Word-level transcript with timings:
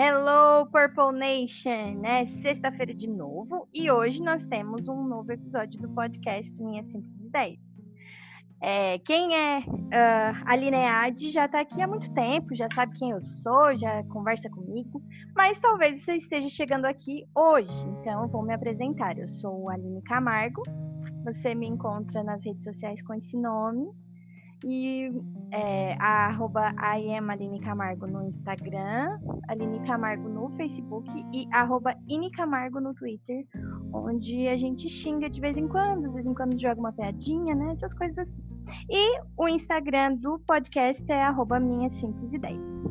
Hello, 0.00 0.64
Purple 0.66 1.18
Nation! 1.18 2.04
É 2.04 2.24
sexta-feira 2.24 2.94
de 2.94 3.08
novo 3.08 3.66
e 3.74 3.90
hoje 3.90 4.22
nós 4.22 4.44
temos 4.44 4.86
um 4.86 5.02
novo 5.02 5.32
episódio 5.32 5.80
do 5.80 5.88
podcast 5.88 6.62
Minha 6.62 6.84
Simples 6.84 7.26
Ideias. 7.26 7.58
É, 8.62 9.00
quem 9.00 9.34
é 9.34 9.58
uh, 9.58 10.42
a 10.46 10.54
Lineade 10.54 11.32
já 11.32 11.46
está 11.46 11.62
aqui 11.62 11.82
há 11.82 11.88
muito 11.88 12.14
tempo, 12.14 12.54
já 12.54 12.68
sabe 12.72 12.96
quem 12.96 13.10
eu 13.10 13.20
sou, 13.20 13.76
já 13.76 14.04
conversa 14.04 14.48
comigo, 14.48 15.02
mas 15.34 15.58
talvez 15.58 16.04
você 16.04 16.14
esteja 16.14 16.48
chegando 16.48 16.84
aqui 16.84 17.26
hoje, 17.34 17.84
então 17.98 18.22
eu 18.22 18.28
vou 18.28 18.44
me 18.44 18.54
apresentar. 18.54 19.18
Eu 19.18 19.26
sou 19.26 19.68
a 19.68 19.74
Aline 19.74 20.00
Camargo, 20.02 20.62
você 21.24 21.56
me 21.56 21.66
encontra 21.66 22.22
nas 22.22 22.44
redes 22.44 22.62
sociais 22.62 23.02
com 23.02 23.14
esse 23.14 23.36
nome 23.36 23.90
e 24.64 25.10
é, 25.52 25.94
a 25.98 26.26
arroba 26.26 26.72
Aline 26.76 27.60
Camargo 27.60 28.06
no 28.06 28.24
Instagram, 28.24 29.18
Aline 29.48 29.80
Camargo 29.86 30.28
no 30.28 30.50
Facebook 30.56 31.08
e 31.32 31.46
arroba 31.52 31.94
Ine 32.08 32.30
Camargo 32.32 32.80
no 32.80 32.94
Twitter, 32.94 33.46
onde 33.92 34.48
a 34.48 34.56
gente 34.56 34.88
xinga 34.88 35.28
de 35.30 35.40
vez 35.40 35.56
em 35.56 35.68
quando, 35.68 36.08
de 36.08 36.14
vez 36.14 36.26
em 36.26 36.34
quando 36.34 36.60
joga 36.60 36.80
uma 36.80 36.92
piadinha, 36.92 37.54
né? 37.54 37.72
Essas 37.72 37.94
coisas 37.94 38.18
assim. 38.18 38.42
E 38.90 39.20
o 39.36 39.48
Instagram 39.48 40.16
do 40.16 40.38
podcast 40.40 41.10
é 41.10 41.22
arroba 41.22 41.58
Minha 41.58 41.88
Simples 41.90 42.32
Ideias. 42.32 42.82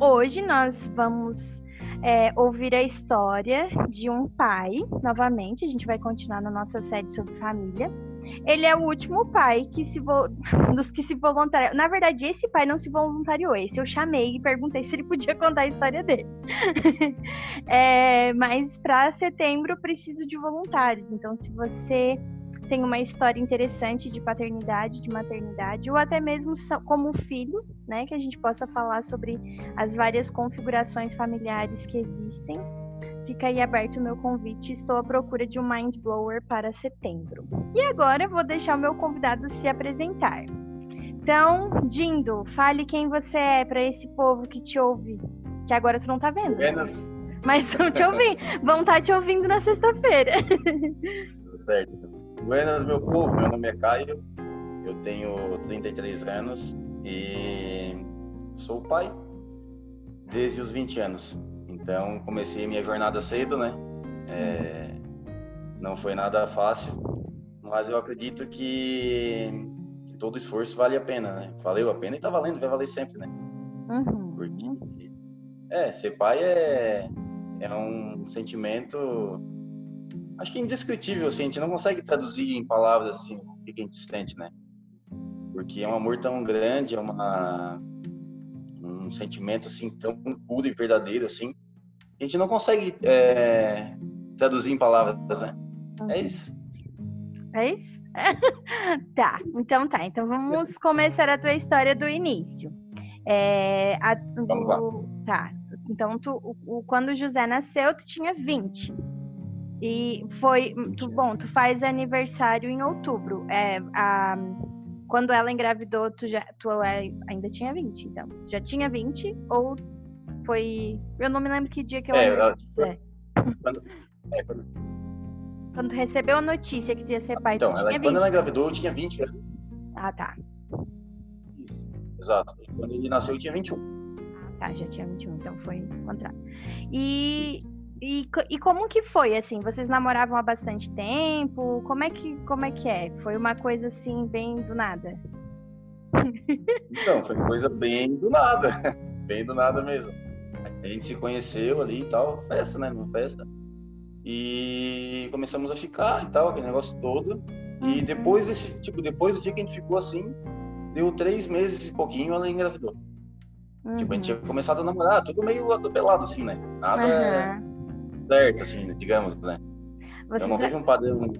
Hoje 0.00 0.40
nós 0.42 0.86
vamos 0.94 1.62
é, 2.02 2.32
ouvir 2.36 2.74
a 2.74 2.82
história 2.82 3.68
de 3.88 4.08
um 4.08 4.28
pai, 4.28 4.72
novamente, 5.02 5.64
a 5.64 5.68
gente 5.68 5.86
vai 5.86 5.98
continuar 5.98 6.40
na 6.40 6.50
nossa 6.50 6.80
série 6.80 7.08
sobre 7.08 7.34
família 7.34 7.90
ele 8.46 8.66
é 8.66 8.74
o 8.74 8.82
último 8.82 9.26
pai 9.26 9.64
que 9.72 9.84
se 9.84 10.00
vo... 10.00 10.28
dos 10.74 10.90
que 10.90 11.02
se 11.02 11.14
voluntariou. 11.14 11.74
Na 11.74 11.88
verdade, 11.88 12.26
esse 12.26 12.48
pai 12.48 12.66
não 12.66 12.78
se 12.78 12.90
voluntariou. 12.90 13.54
Esse 13.54 13.80
eu 13.80 13.86
chamei 13.86 14.36
e 14.36 14.40
perguntei 14.40 14.82
se 14.82 14.94
ele 14.96 15.04
podia 15.04 15.34
contar 15.36 15.62
a 15.62 15.66
história 15.66 16.02
dele. 16.02 16.26
é, 17.66 18.32
mas 18.34 18.76
para 18.78 19.10
setembro 19.12 19.72
eu 19.72 19.76
preciso 19.76 20.26
de 20.26 20.36
voluntários. 20.36 21.12
Então, 21.12 21.36
se 21.36 21.50
você 21.52 22.18
tem 22.68 22.82
uma 22.82 22.98
história 22.98 23.40
interessante 23.40 24.10
de 24.10 24.20
paternidade, 24.20 25.02
de 25.02 25.10
maternidade, 25.10 25.90
ou 25.90 25.96
até 25.96 26.18
mesmo 26.18 26.54
como 26.84 27.12
filho, 27.12 27.64
né, 27.86 28.06
que 28.06 28.14
a 28.14 28.18
gente 28.18 28.38
possa 28.38 28.66
falar 28.66 29.02
sobre 29.02 29.38
as 29.76 29.94
várias 29.94 30.30
configurações 30.30 31.14
familiares 31.14 31.86
que 31.86 31.98
existem 31.98 32.58
Fica 33.26 33.46
aí 33.46 33.60
aberto 33.60 33.96
o 33.96 34.02
meu 34.02 34.16
convite. 34.16 34.72
Estou 34.72 34.96
à 34.96 35.04
procura 35.04 35.46
de 35.46 35.58
um 35.58 35.68
mind 35.68 35.96
blower 35.96 36.42
para 36.42 36.72
setembro. 36.72 37.46
E 37.74 37.80
agora 37.80 38.24
eu 38.24 38.30
vou 38.30 38.44
deixar 38.44 38.76
o 38.76 38.80
meu 38.80 38.94
convidado 38.94 39.48
se 39.48 39.66
apresentar. 39.66 40.44
Então, 40.92 41.70
Dindo, 41.86 42.44
fale 42.54 42.84
quem 42.84 43.08
você 43.08 43.38
é 43.38 43.64
para 43.64 43.82
esse 43.82 44.06
povo 44.08 44.46
que 44.46 44.60
te 44.60 44.78
ouve. 44.78 45.18
Que 45.66 45.72
agora 45.72 45.98
tu 45.98 46.06
não 46.06 46.18
tá 46.18 46.30
vendo. 46.30 46.56
Buenas. 46.56 47.02
Mas 47.44 47.64
estão 47.64 47.90
te 47.90 48.02
ouvindo. 48.02 48.38
Vão 48.62 48.80
estar 48.80 48.94
tá 48.94 49.00
te 49.00 49.12
ouvindo 49.12 49.48
na 49.48 49.60
sexta-feira. 49.60 50.32
Tudo 50.42 51.58
certo. 51.62 52.08
Buenas, 52.42 52.84
meu 52.84 53.00
povo. 53.00 53.34
Meu 53.34 53.48
nome 53.48 53.68
é 53.68 53.76
Caio. 53.76 54.22
Eu 54.84 54.94
tenho 55.02 55.58
33 55.64 56.26
anos 56.26 56.76
e 57.04 57.96
sou 58.54 58.82
pai 58.82 59.10
desde 60.30 60.60
os 60.60 60.70
20 60.70 61.00
anos. 61.00 61.42
Então, 61.84 62.18
comecei 62.20 62.66
minha 62.66 62.82
jornada 62.82 63.20
cedo, 63.20 63.58
né? 63.58 63.74
É, 64.26 64.94
não 65.78 65.94
foi 65.94 66.14
nada 66.14 66.46
fácil, 66.46 66.94
mas 67.60 67.90
eu 67.90 67.98
acredito 67.98 68.46
que, 68.46 69.50
que, 70.08 70.16
todo 70.16 70.38
esforço 70.38 70.78
vale 70.78 70.96
a 70.96 71.00
pena, 71.02 71.34
né? 71.34 71.54
Valeu 71.62 71.90
a 71.90 71.94
pena 71.94 72.16
e 72.16 72.20
tá 72.20 72.30
valendo, 72.30 72.58
vai 72.58 72.70
valer 72.70 72.86
sempre, 72.86 73.18
né? 73.18 73.26
Uhum. 73.90 74.34
Porque, 74.34 74.64
é, 75.68 75.92
ser 75.92 76.12
pai 76.12 76.42
é, 76.42 77.06
é 77.60 77.74
um 77.74 78.26
sentimento, 78.26 79.38
acho 80.38 80.52
que 80.52 80.58
indescritível, 80.58 81.28
assim, 81.28 81.42
a 81.42 81.46
gente 81.46 81.60
não 81.60 81.68
consegue 81.68 82.00
traduzir 82.00 82.56
em 82.56 82.64
palavras, 82.64 83.16
assim, 83.16 83.36
o 83.36 83.62
que 83.62 83.78
a 83.78 83.82
gente 83.82 83.98
sente, 83.98 84.38
né? 84.38 84.48
Porque 85.52 85.82
é 85.82 85.88
um 85.88 85.94
amor 85.94 86.16
tão 86.16 86.42
grande, 86.42 86.96
é 86.96 87.00
uma 87.00 87.78
um 88.80 89.10
sentimento 89.10 89.68
assim 89.68 89.98
tão 89.98 90.16
puro 90.46 90.66
e 90.66 90.72
verdadeiro 90.72 91.26
assim 91.26 91.52
a 92.24 92.26
gente 92.26 92.38
não 92.38 92.48
consegue 92.48 92.94
é, 93.02 93.94
traduzir 94.38 94.72
em 94.72 94.78
palavras, 94.78 95.42
né? 95.42 95.54
É 96.08 96.20
isso. 96.20 96.58
É 97.54 97.74
isso? 97.74 98.00
tá, 99.14 99.40
então 99.54 99.86
tá. 99.86 100.06
Então 100.06 100.26
vamos 100.26 100.78
começar 100.78 101.28
a 101.28 101.36
tua 101.36 101.52
história 101.52 101.94
do 101.94 102.08
início. 102.08 102.72
É, 103.26 103.98
a, 104.00 104.14
vamos 104.46 104.66
lá. 104.66 104.80
Tá. 105.26 105.52
Então, 105.90 106.18
tu, 106.18 106.56
o, 106.66 106.82
quando 106.84 107.10
o 107.10 107.14
José 107.14 107.46
nasceu, 107.46 107.94
tu 107.94 108.06
tinha 108.06 108.32
20. 108.32 108.94
E 109.82 110.24
foi. 110.40 110.74
Tu, 110.96 111.08
bom, 111.10 111.36
tu 111.36 111.46
faz 111.48 111.82
aniversário 111.82 112.70
em 112.70 112.82
outubro. 112.82 113.46
É, 113.50 113.82
a, 113.94 114.38
quando 115.08 115.30
ela 115.30 115.52
engravidou, 115.52 116.10
tu, 116.10 116.26
já, 116.26 116.42
tu 116.58 116.70
é, 116.82 117.12
ainda 117.28 117.50
tinha 117.50 117.74
20, 117.74 118.08
então. 118.08 118.26
Já 118.46 118.60
tinha 118.60 118.88
20 118.88 119.36
ou 119.50 119.76
foi. 120.44 121.00
Eu 121.18 121.30
não 121.30 121.40
me 121.40 121.48
lembro 121.48 121.70
que 121.70 121.82
dia 121.82 122.02
que 122.02 122.10
eu. 122.10 122.16
É, 122.16 122.26
ela... 122.28 122.56
quando... 123.62 123.82
É, 124.32 124.44
quando... 125.74 125.92
recebeu 125.92 126.36
a 126.36 126.40
notícia 126.40 126.94
que 126.94 127.10
ia 127.10 127.20
ser 127.20 127.40
pai, 127.40 127.56
então, 127.56 127.76
ela, 127.76 127.98
quando 127.98 128.16
ela 128.16 128.28
engravidou, 128.28 128.68
eu 128.68 128.72
tinha 128.72 128.92
20 128.92 129.22
anos. 129.22 129.42
Ah, 129.96 130.12
tá. 130.12 130.36
Exato. 132.18 132.54
Quando 132.76 132.92
ele 132.92 133.08
nasceu, 133.08 133.34
eu 133.34 133.38
tinha 133.38 133.52
21. 133.52 133.76
Ah, 133.76 134.52
tá, 134.58 134.72
já 134.72 134.86
tinha 134.86 135.06
21, 135.06 135.34
então 135.36 135.58
foi 135.58 135.80
o 135.80 136.04
contrário. 136.06 136.38
E, 136.92 137.62
e, 138.00 138.28
e 138.50 138.58
como 138.58 138.88
que 138.88 139.02
foi, 139.02 139.36
assim? 139.36 139.60
Vocês 139.60 139.88
namoravam 139.88 140.36
há 140.36 140.42
bastante 140.42 140.90
tempo? 140.92 141.82
Como 141.86 142.02
é 142.02 142.10
que, 142.10 142.36
como 142.46 142.64
é, 142.64 142.70
que 142.70 142.88
é? 142.88 143.10
Foi 143.18 143.36
uma 143.36 143.54
coisa, 143.54 143.88
assim, 143.88 144.26
bem 144.26 144.56
do 144.62 144.74
nada? 144.74 145.18
Não, 147.06 147.22
foi 147.22 147.36
coisa 147.36 147.68
bem 147.68 148.16
do 148.16 148.30
nada. 148.30 148.68
Bem 149.24 149.42
do 149.42 149.54
nada 149.54 149.82
mesmo. 149.82 150.12
A 150.84 150.86
gente 150.86 151.06
se 151.06 151.16
conheceu 151.16 151.80
ali 151.80 152.02
e 152.02 152.04
tal, 152.04 152.44
festa, 152.46 152.78
né? 152.78 152.90
Uma 152.90 153.08
festa. 153.08 153.48
E 154.22 155.30
começamos 155.32 155.70
a 155.70 155.76
ficar 155.76 156.24
e 156.24 156.26
tal, 156.26 156.50
aquele 156.50 156.66
negócio 156.66 157.00
todo. 157.00 157.42
E 157.80 158.00
uhum. 158.00 158.04
depois 158.04 158.46
desse, 158.46 158.78
tipo, 158.82 159.00
depois 159.00 159.36
do 159.36 159.42
dia 159.42 159.52
que 159.52 159.62
a 159.62 159.64
gente 159.64 159.74
ficou 159.74 159.96
assim, 159.96 160.34
deu 160.92 161.10
três 161.10 161.48
meses 161.48 161.88
e 161.88 161.94
pouquinho, 161.94 162.34
ela 162.34 162.46
engravidou. 162.46 162.94
Uhum. 163.82 163.96
Tipo, 163.96 164.12
a 164.12 164.16
gente 164.16 164.24
tinha 164.26 164.36
começado 164.36 164.82
a 164.82 164.84
namorar, 164.84 165.24
tudo 165.24 165.42
meio 165.42 165.72
atropelado, 165.72 166.24
assim, 166.24 166.44
né? 166.44 166.54
Nada 166.78 167.02
uhum. 167.02 168.14
certo, 168.14 168.62
assim, 168.62 168.94
digamos, 168.98 169.36
né? 169.38 169.58
Então 170.26 170.48
não 170.48 170.58
teve 170.58 170.76
um 170.76 170.82
padrão. 170.82 171.32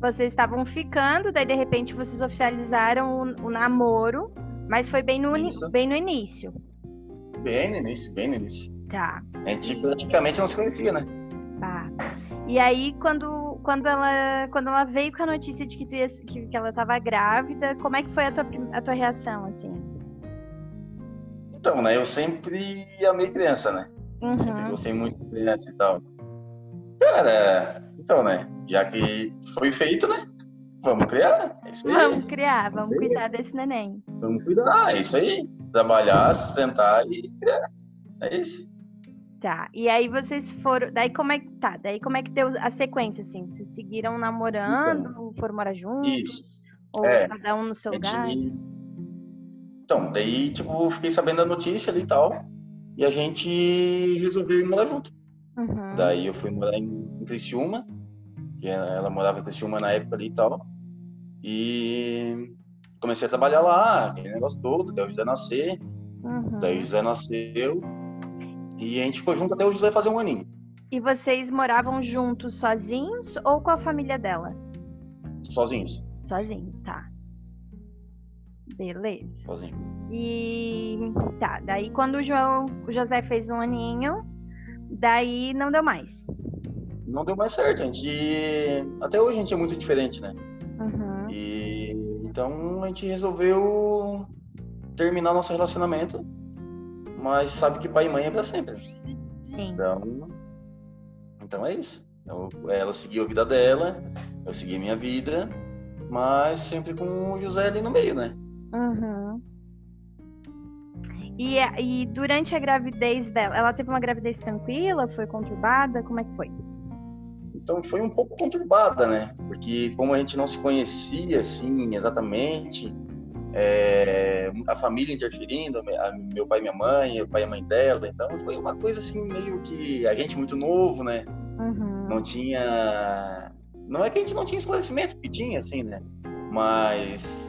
Vocês 0.00 0.32
estavam 0.32 0.66
ficando, 0.66 1.30
daí 1.30 1.46
de 1.46 1.54
repente 1.54 1.94
vocês 1.94 2.20
oficializaram 2.20 3.34
o, 3.40 3.46
o 3.46 3.50
namoro, 3.50 4.32
mas 4.68 4.88
foi 4.88 5.02
bem 5.02 5.20
no, 5.20 5.30
bem 5.70 5.88
no 5.88 5.94
início. 5.94 6.52
Bem 7.42 7.70
no 7.70 7.76
início, 7.76 8.14
bem 8.14 8.28
no 8.28 8.34
início. 8.34 8.79
Tá. 8.90 9.22
A 9.46 9.50
gente 9.50 9.76
praticamente 9.76 10.40
não 10.40 10.46
se 10.46 10.56
conhecia, 10.56 10.92
né? 10.92 11.06
Tá. 11.60 11.88
E 12.48 12.58
aí, 12.58 12.94
quando, 13.00 13.60
quando, 13.62 13.86
ela, 13.86 14.48
quando 14.48 14.68
ela 14.68 14.84
veio 14.84 15.12
com 15.12 15.22
a 15.22 15.26
notícia 15.26 15.64
de 15.64 15.76
que, 15.76 15.86
tu 15.86 15.94
ia, 15.94 16.08
que, 16.08 16.46
que 16.46 16.56
ela 16.56 16.70
estava 16.70 16.98
grávida, 16.98 17.76
como 17.76 17.96
é 17.96 18.02
que 18.02 18.10
foi 18.10 18.26
a 18.26 18.32
tua, 18.32 18.46
a 18.72 18.82
tua 18.82 18.94
reação, 18.94 19.44
assim? 19.46 19.72
Então, 21.54 21.80
né, 21.80 21.96
eu 21.96 22.04
sempre 22.04 22.86
amei 23.06 23.30
criança, 23.30 23.70
né? 23.72 23.88
Uhum. 24.22 24.38
Sempre 24.38 24.70
gostei 24.70 24.92
muito 24.92 25.18
de 25.20 25.28
criança 25.28 25.70
e 25.70 25.76
tal. 25.76 26.02
Cara, 27.00 27.84
então, 27.98 28.24
né, 28.24 28.48
já 28.66 28.84
que 28.84 29.32
foi 29.54 29.70
feito, 29.70 30.08
né, 30.08 30.26
vamos 30.82 31.06
criar, 31.06 31.60
é 31.64 31.70
isso 31.70 31.86
aí. 31.86 31.94
Vamos 31.94 32.24
criar, 32.24 32.70
vamos 32.70 32.96
cuidar 32.96 33.28
desse 33.28 33.54
neném. 33.54 34.02
Vamos 34.20 34.42
cuidar, 34.42 34.94
é 34.94 35.00
isso 35.00 35.16
aí. 35.16 35.48
Trabalhar, 35.72 36.34
sustentar 36.34 37.06
e 37.06 37.30
criar. 37.40 37.70
É 38.22 38.36
isso. 38.36 38.69
Tá. 39.40 39.70
E 39.72 39.88
aí 39.88 40.06
vocês 40.06 40.50
foram. 40.62 40.92
Daí 40.92 41.10
como 41.10 41.32
é 41.32 41.38
que 41.38 41.48
tá? 41.52 41.78
Daí 41.78 41.98
como 41.98 42.16
é 42.16 42.22
que 42.22 42.30
deu 42.30 42.48
a 42.60 42.70
sequência, 42.70 43.22
assim? 43.22 43.46
Vocês 43.46 43.72
seguiram 43.72 44.18
namorando, 44.18 45.10
então, 45.10 45.32
foram 45.38 45.54
morar 45.54 45.72
juntos? 45.72 46.12
Isso. 46.12 46.44
Ou 46.92 47.06
é, 47.06 47.26
cada 47.26 47.54
um 47.54 47.64
no 47.64 47.74
seu 47.74 47.92
lugar? 47.92 48.28
Então, 48.30 50.12
daí, 50.12 50.50
tipo, 50.50 50.90
fiquei 50.90 51.10
sabendo 51.10 51.38
da 51.38 51.46
notícia 51.46 51.90
ali 51.90 52.02
e 52.02 52.06
tal. 52.06 52.30
E 52.96 53.04
a 53.04 53.10
gente 53.10 54.18
resolveu 54.18 54.60
ir 54.60 54.68
morar 54.68 54.84
junto. 54.84 55.10
Uhum. 55.56 55.94
Daí 55.96 56.26
eu 56.26 56.34
fui 56.34 56.50
morar 56.50 56.76
em 56.76 57.24
Criciúma, 57.24 57.86
que 58.60 58.68
ela 58.68 59.08
morava 59.08 59.40
em 59.40 59.42
Criciúma 59.42 59.78
na 59.78 59.92
época 59.92 60.16
ali 60.16 60.26
e 60.26 60.34
tal. 60.34 60.66
E 61.42 62.54
comecei 63.00 63.24
a 63.26 63.30
trabalhar 63.30 63.62
lá, 63.62 64.10
aquele 64.10 64.32
negócio 64.32 64.60
todo, 64.60 64.90
até 64.92 65.02
o 65.02 65.08
José 65.08 65.24
nascer. 65.24 65.80
Uhum. 66.22 66.58
Daí 66.60 66.78
o 66.78 66.80
José 66.82 67.00
nasceu, 67.00 67.80
e 68.80 69.00
a 69.00 69.04
gente 69.04 69.20
ficou 69.20 69.36
junto 69.36 69.52
até 69.52 69.64
o 69.64 69.72
José 69.72 69.92
fazer 69.92 70.08
um 70.08 70.18
aninho. 70.18 70.48
E 70.90 70.98
vocês 70.98 71.50
moravam 71.50 72.02
juntos 72.02 72.56
sozinhos 72.56 73.36
ou 73.44 73.60
com 73.60 73.70
a 73.70 73.78
família 73.78 74.18
dela? 74.18 74.56
Sozinhos. 75.42 76.04
Sozinhos, 76.24 76.80
tá. 76.80 77.08
Beleza. 78.76 79.28
Sozinho. 79.44 79.76
E 80.10 80.98
tá, 81.38 81.60
daí 81.60 81.90
quando 81.90 82.16
o 82.16 82.22
João, 82.22 82.66
o 82.88 82.92
José 82.92 83.22
fez 83.22 83.48
um 83.50 83.60
aninho, 83.60 84.24
daí 84.90 85.52
não 85.54 85.70
deu 85.70 85.82
mais. 85.82 86.26
Não 87.06 87.24
deu 87.24 87.36
mais 87.36 87.52
certo. 87.52 87.82
A 87.82 87.84
gente, 87.84 88.08
até 89.00 89.20
hoje 89.20 89.36
a 89.36 89.40
gente 89.40 89.54
é 89.54 89.56
muito 89.56 89.76
diferente, 89.76 90.20
né? 90.20 90.32
Uhum. 90.80 91.30
E 91.30 92.20
então 92.24 92.82
a 92.82 92.86
gente 92.86 93.06
resolveu 93.06 94.26
terminar 94.96 95.34
nosso 95.34 95.52
relacionamento, 95.52 96.24
mas 97.20 97.50
sabe 97.50 97.78
que 97.78 97.88
pai 97.88 98.06
e 98.06 98.08
mãe 98.08 98.24
é 98.24 98.30
para 98.30 98.44
sempre. 98.44 98.76
Sim. 98.76 99.72
Então, 99.72 100.28
então 101.42 101.66
é 101.66 101.74
isso. 101.74 102.10
Então, 102.22 102.48
ela 102.68 102.92
seguiu 102.92 103.24
a 103.24 103.26
vida 103.26 103.44
dela, 103.44 104.02
eu 104.46 104.52
segui 104.52 104.76
a 104.76 104.78
minha 104.78 104.96
vida, 104.96 105.48
mas 106.08 106.60
sempre 106.60 106.94
com 106.94 107.32
o 107.32 107.40
José 107.40 107.68
ali 107.68 107.82
no 107.82 107.90
meio, 107.90 108.14
né? 108.14 108.36
Uhum. 108.72 109.42
E, 111.38 111.56
e 111.78 112.06
durante 112.06 112.54
a 112.54 112.58
gravidez 112.58 113.30
dela, 113.30 113.56
ela 113.56 113.72
teve 113.72 113.88
uma 113.88 113.98
gravidez 113.98 114.36
tranquila? 114.36 115.08
Foi 115.08 115.26
conturbada? 115.26 116.02
Como 116.02 116.20
é 116.20 116.24
que 116.24 116.36
foi? 116.36 116.50
Então 117.54 117.82
foi 117.82 118.00
um 118.00 118.10
pouco 118.10 118.36
conturbada, 118.36 119.06
né? 119.06 119.34
Porque 119.46 119.90
como 119.96 120.12
a 120.12 120.18
gente 120.18 120.36
não 120.36 120.46
se 120.46 120.60
conhecia 120.60 121.40
assim 121.40 121.94
exatamente, 121.94 122.94
é, 123.52 124.50
a 124.68 124.76
família 124.76 125.14
interferindo, 125.14 125.78
a, 125.78 126.12
meu 126.34 126.46
pai 126.46 126.58
e 126.58 126.62
minha 126.62 126.74
mãe, 126.74 127.20
o 127.20 127.28
pai 127.28 127.42
e 127.42 127.44
a 127.44 127.48
mãe 127.48 127.64
dela, 127.64 128.08
então 128.08 128.38
foi 128.40 128.56
uma 128.56 128.74
coisa 128.76 128.98
assim 129.00 129.26
meio 129.28 129.60
que 129.62 130.06
a 130.06 130.14
gente 130.14 130.36
muito 130.36 130.56
novo, 130.56 131.02
né? 131.02 131.24
Uhum. 131.58 132.08
Não 132.08 132.22
tinha, 132.22 133.52
não 133.88 134.04
é 134.04 134.10
que 134.10 134.18
a 134.18 134.20
gente 134.22 134.34
não 134.34 134.44
tinha 134.44 134.58
esclarecimento, 134.58 135.16
que 135.16 135.28
tinha 135.28 135.58
assim, 135.58 135.82
né? 135.82 136.02
Mas 136.50 137.46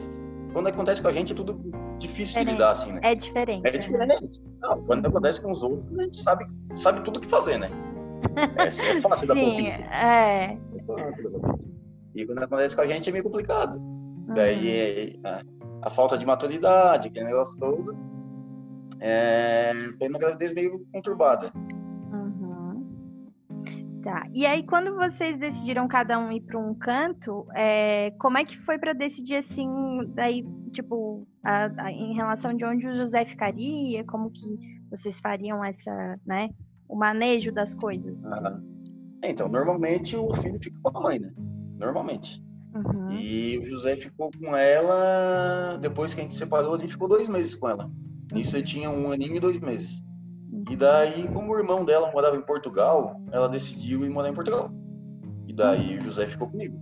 quando 0.52 0.68
acontece 0.68 1.00
com 1.02 1.08
a 1.08 1.12
gente 1.12 1.32
é 1.32 1.34
tudo 1.34 1.60
difícil 1.98 2.40
Diferente. 2.40 2.46
de 2.46 2.52
lidar 2.52 2.70
assim, 2.72 2.92
né? 2.92 3.00
É 3.02 3.14
diferente. 3.14 3.66
É 3.66 3.72
né? 3.72 3.78
diferente. 3.78 4.40
Não, 4.60 4.82
quando 4.84 5.06
acontece 5.06 5.42
com 5.42 5.50
os 5.50 5.62
outros, 5.62 5.98
a 5.98 6.02
gente 6.02 6.16
sabe, 6.16 6.46
sabe 6.76 7.00
tudo 7.02 7.16
o 7.18 7.20
que 7.20 7.28
fazer, 7.28 7.58
né? 7.58 7.70
Essa 8.56 8.84
é 8.84 9.00
fácil 9.00 9.28
da 9.28 9.34
Sim, 9.34 9.40
palpite. 9.56 9.82
é. 9.82 10.58
É 10.76 10.82
fácil 10.86 11.30
da 11.30 11.38
palpite. 11.38 11.72
E 12.14 12.26
quando 12.26 12.42
acontece 12.42 12.76
com 12.76 12.82
a 12.82 12.86
gente 12.86 13.08
é 13.08 13.12
meio 13.12 13.24
complicado. 13.24 13.80
Daí 14.34 15.14
Uhum. 15.16 15.20
a, 15.24 15.42
a 15.82 15.90
falta 15.90 16.16
de 16.16 16.24
maturidade, 16.24 17.08
aquele 17.08 17.26
negócio 17.26 17.58
todo, 17.58 17.96
é, 19.00 19.72
foi 19.98 20.08
uma 20.08 20.18
gravidez 20.18 20.54
meio 20.54 20.86
conturbada. 20.92 21.52
Uhum. 22.12 22.86
Tá. 24.02 24.26
E 24.32 24.46
aí, 24.46 24.64
quando 24.64 24.94
vocês 24.94 25.36
decidiram 25.38 25.88
cada 25.88 26.18
um 26.18 26.30
ir 26.30 26.40
para 26.40 26.58
um 26.58 26.74
canto, 26.74 27.46
é, 27.54 28.12
como 28.18 28.38
é 28.38 28.44
que 28.44 28.58
foi 28.58 28.78
para 28.78 28.92
decidir 28.92 29.36
assim, 29.36 29.68
daí, 30.14 30.46
tipo, 30.72 31.26
a- 31.42 31.70
a- 31.76 31.92
em 31.92 32.14
relação 32.14 32.54
de 32.54 32.64
onde 32.64 32.86
o 32.86 32.96
José 32.96 33.24
ficaria, 33.24 34.04
como 34.04 34.30
que 34.30 34.56
vocês 34.90 35.18
fariam 35.20 35.64
essa, 35.64 36.18
né, 36.26 36.50
o 36.88 36.96
manejo 36.96 37.52
das 37.52 37.74
coisas? 37.74 38.24
Aham. 38.24 38.62
Então, 39.24 39.48
normalmente 39.48 40.16
o 40.16 40.34
filho 40.34 40.58
fica 40.60 40.76
com 40.82 40.98
a 40.98 41.00
mãe, 41.00 41.18
né? 41.18 41.32
Normalmente. 41.78 42.42
Uhum. 42.74 43.10
E 43.12 43.58
o 43.58 43.66
José 43.66 43.96
ficou 43.96 44.30
com 44.30 44.56
ela, 44.56 45.78
depois 45.80 46.14
que 46.14 46.20
a 46.20 46.24
gente 46.24 46.34
separou, 46.34 46.76
ele 46.76 46.88
ficou 46.88 47.08
dois 47.08 47.28
meses 47.28 47.54
com 47.54 47.68
ela. 47.68 47.90
Isso 48.34 48.56
ele 48.56 48.64
tinha 48.64 48.90
um 48.90 49.12
aninho 49.12 49.36
e 49.36 49.40
dois 49.40 49.58
meses. 49.58 50.02
E 50.70 50.76
daí, 50.76 51.28
como 51.28 51.52
o 51.52 51.58
irmão 51.58 51.84
dela 51.84 52.10
morava 52.12 52.36
em 52.36 52.42
Portugal, 52.42 53.20
ela 53.30 53.48
decidiu 53.48 54.04
ir 54.04 54.10
morar 54.10 54.30
em 54.30 54.34
Portugal. 54.34 54.70
E 55.46 55.52
daí 55.52 55.98
o 55.98 56.04
José 56.04 56.26
ficou 56.26 56.48
comigo. 56.48 56.78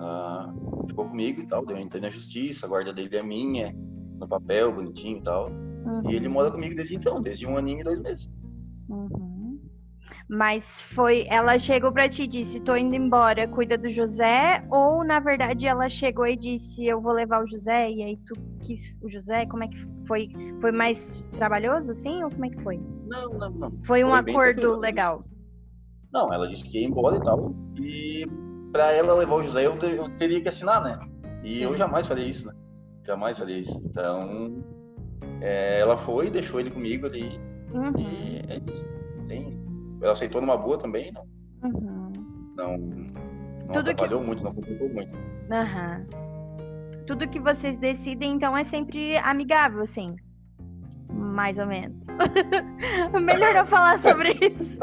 Ah, 0.00 0.52
ficou 0.86 1.06
comigo 1.08 1.40
e 1.40 1.46
tal, 1.46 1.64
eu 1.68 1.78
entrei 1.78 2.02
na 2.02 2.08
justiça, 2.08 2.66
a 2.66 2.68
guarda 2.68 2.92
dele 2.92 3.16
é 3.16 3.22
minha, 3.22 3.74
no 4.18 4.28
papel, 4.28 4.72
bonitinho 4.72 5.18
e 5.18 5.22
tal. 5.22 5.48
Uhum. 5.48 6.10
E 6.10 6.16
ele 6.16 6.28
mora 6.28 6.50
comigo 6.50 6.74
desde 6.74 6.96
então, 6.96 7.20
desde 7.20 7.46
um 7.46 7.56
aninho 7.56 7.80
e 7.80 7.84
dois 7.84 8.00
meses. 8.00 8.30
Uhum. 8.88 9.29
Mas 10.32 10.64
foi, 10.94 11.26
ela 11.28 11.58
chegou 11.58 11.90
pra 11.90 12.08
ti 12.08 12.22
e 12.22 12.28
disse, 12.28 12.60
tô 12.60 12.76
indo 12.76 12.94
embora, 12.94 13.48
cuida 13.48 13.76
do 13.76 13.88
José, 13.88 14.64
ou 14.70 15.02
na 15.02 15.18
verdade 15.18 15.66
ela 15.66 15.88
chegou 15.88 16.24
e 16.24 16.36
disse, 16.36 16.86
eu 16.86 17.00
vou 17.00 17.12
levar 17.12 17.42
o 17.42 17.46
José, 17.48 17.90
e 17.90 18.00
aí 18.00 18.16
tu 18.26 18.34
quis 18.62 18.96
o 19.02 19.08
José, 19.08 19.44
como 19.46 19.64
é 19.64 19.68
que 19.68 19.76
foi? 20.06 20.28
Foi 20.60 20.70
mais 20.70 21.26
trabalhoso 21.36 21.90
assim, 21.90 22.22
ou 22.22 22.30
como 22.30 22.46
é 22.46 22.50
que 22.50 22.62
foi? 22.62 22.78
Não, 23.08 23.28
não, 23.38 23.50
não. 23.50 23.72
Foi 23.84 24.04
um 24.04 24.10
Foi 24.10 24.22
bem 24.22 24.36
acordo 24.36 24.76
legal. 24.78 25.16
disse- 25.16 25.30
Não, 26.12 26.32
ela 26.32 26.46
disse 26.46 26.70
que 26.70 26.78
ia 26.80 26.86
embora 26.86 27.16
e 27.16 27.22
tal. 27.22 27.52
E 27.80 28.24
pra 28.70 28.92
ela 28.92 29.14
levar 29.14 29.34
o 29.34 29.42
José, 29.42 29.66
eu, 29.66 29.76
eu 29.76 30.08
teria 30.16 30.40
que 30.40 30.48
assinar, 30.48 30.80
né? 30.84 30.96
E 31.42 31.60
eu 31.60 31.74
jamais 31.74 32.06
faria 32.06 32.24
isso, 32.24 32.46
né? 32.46 32.54
Jamais 33.04 33.36
faria 33.36 33.58
isso. 33.58 33.84
Então, 33.84 34.62
é, 35.40 35.80
ela 35.80 35.96
foi, 35.96 36.30
deixou 36.30 36.60
ele 36.60 36.70
comigo 36.70 37.06
ali. 37.06 37.30
Uhum, 37.74 37.92
E 37.98 38.42
é 38.48 38.60
isso. 38.64 38.84
Tem- 39.26 39.59
ela 40.02 40.12
aceitou 40.12 40.40
numa 40.40 40.56
boa 40.56 40.78
também, 40.78 41.12
não, 41.12 41.24
uhum, 41.64 42.12
não, 42.56 42.78
não 42.78 43.06
Tudo 43.72 43.84
que- 43.84 43.90
atrapalhou 43.90 44.22
muito, 44.24 44.42
não 44.44 44.54
complicou 44.54 44.88
muito. 44.88 45.14
aham. 45.50 46.06
Tudo 47.06 47.28
que 47.28 47.40
vocês 47.40 47.76
decidem, 47.80 48.32
então, 48.34 48.56
é 48.56 48.62
sempre 48.64 49.16
amigável, 49.18 49.82
assim. 49.82 50.14
Mais 51.12 51.58
ou 51.58 51.66
menos. 51.66 52.06
Melhor 53.20 53.52
não 53.54 53.66
falar 53.66 53.98
sobre 53.98 54.30
isso. 54.40 54.78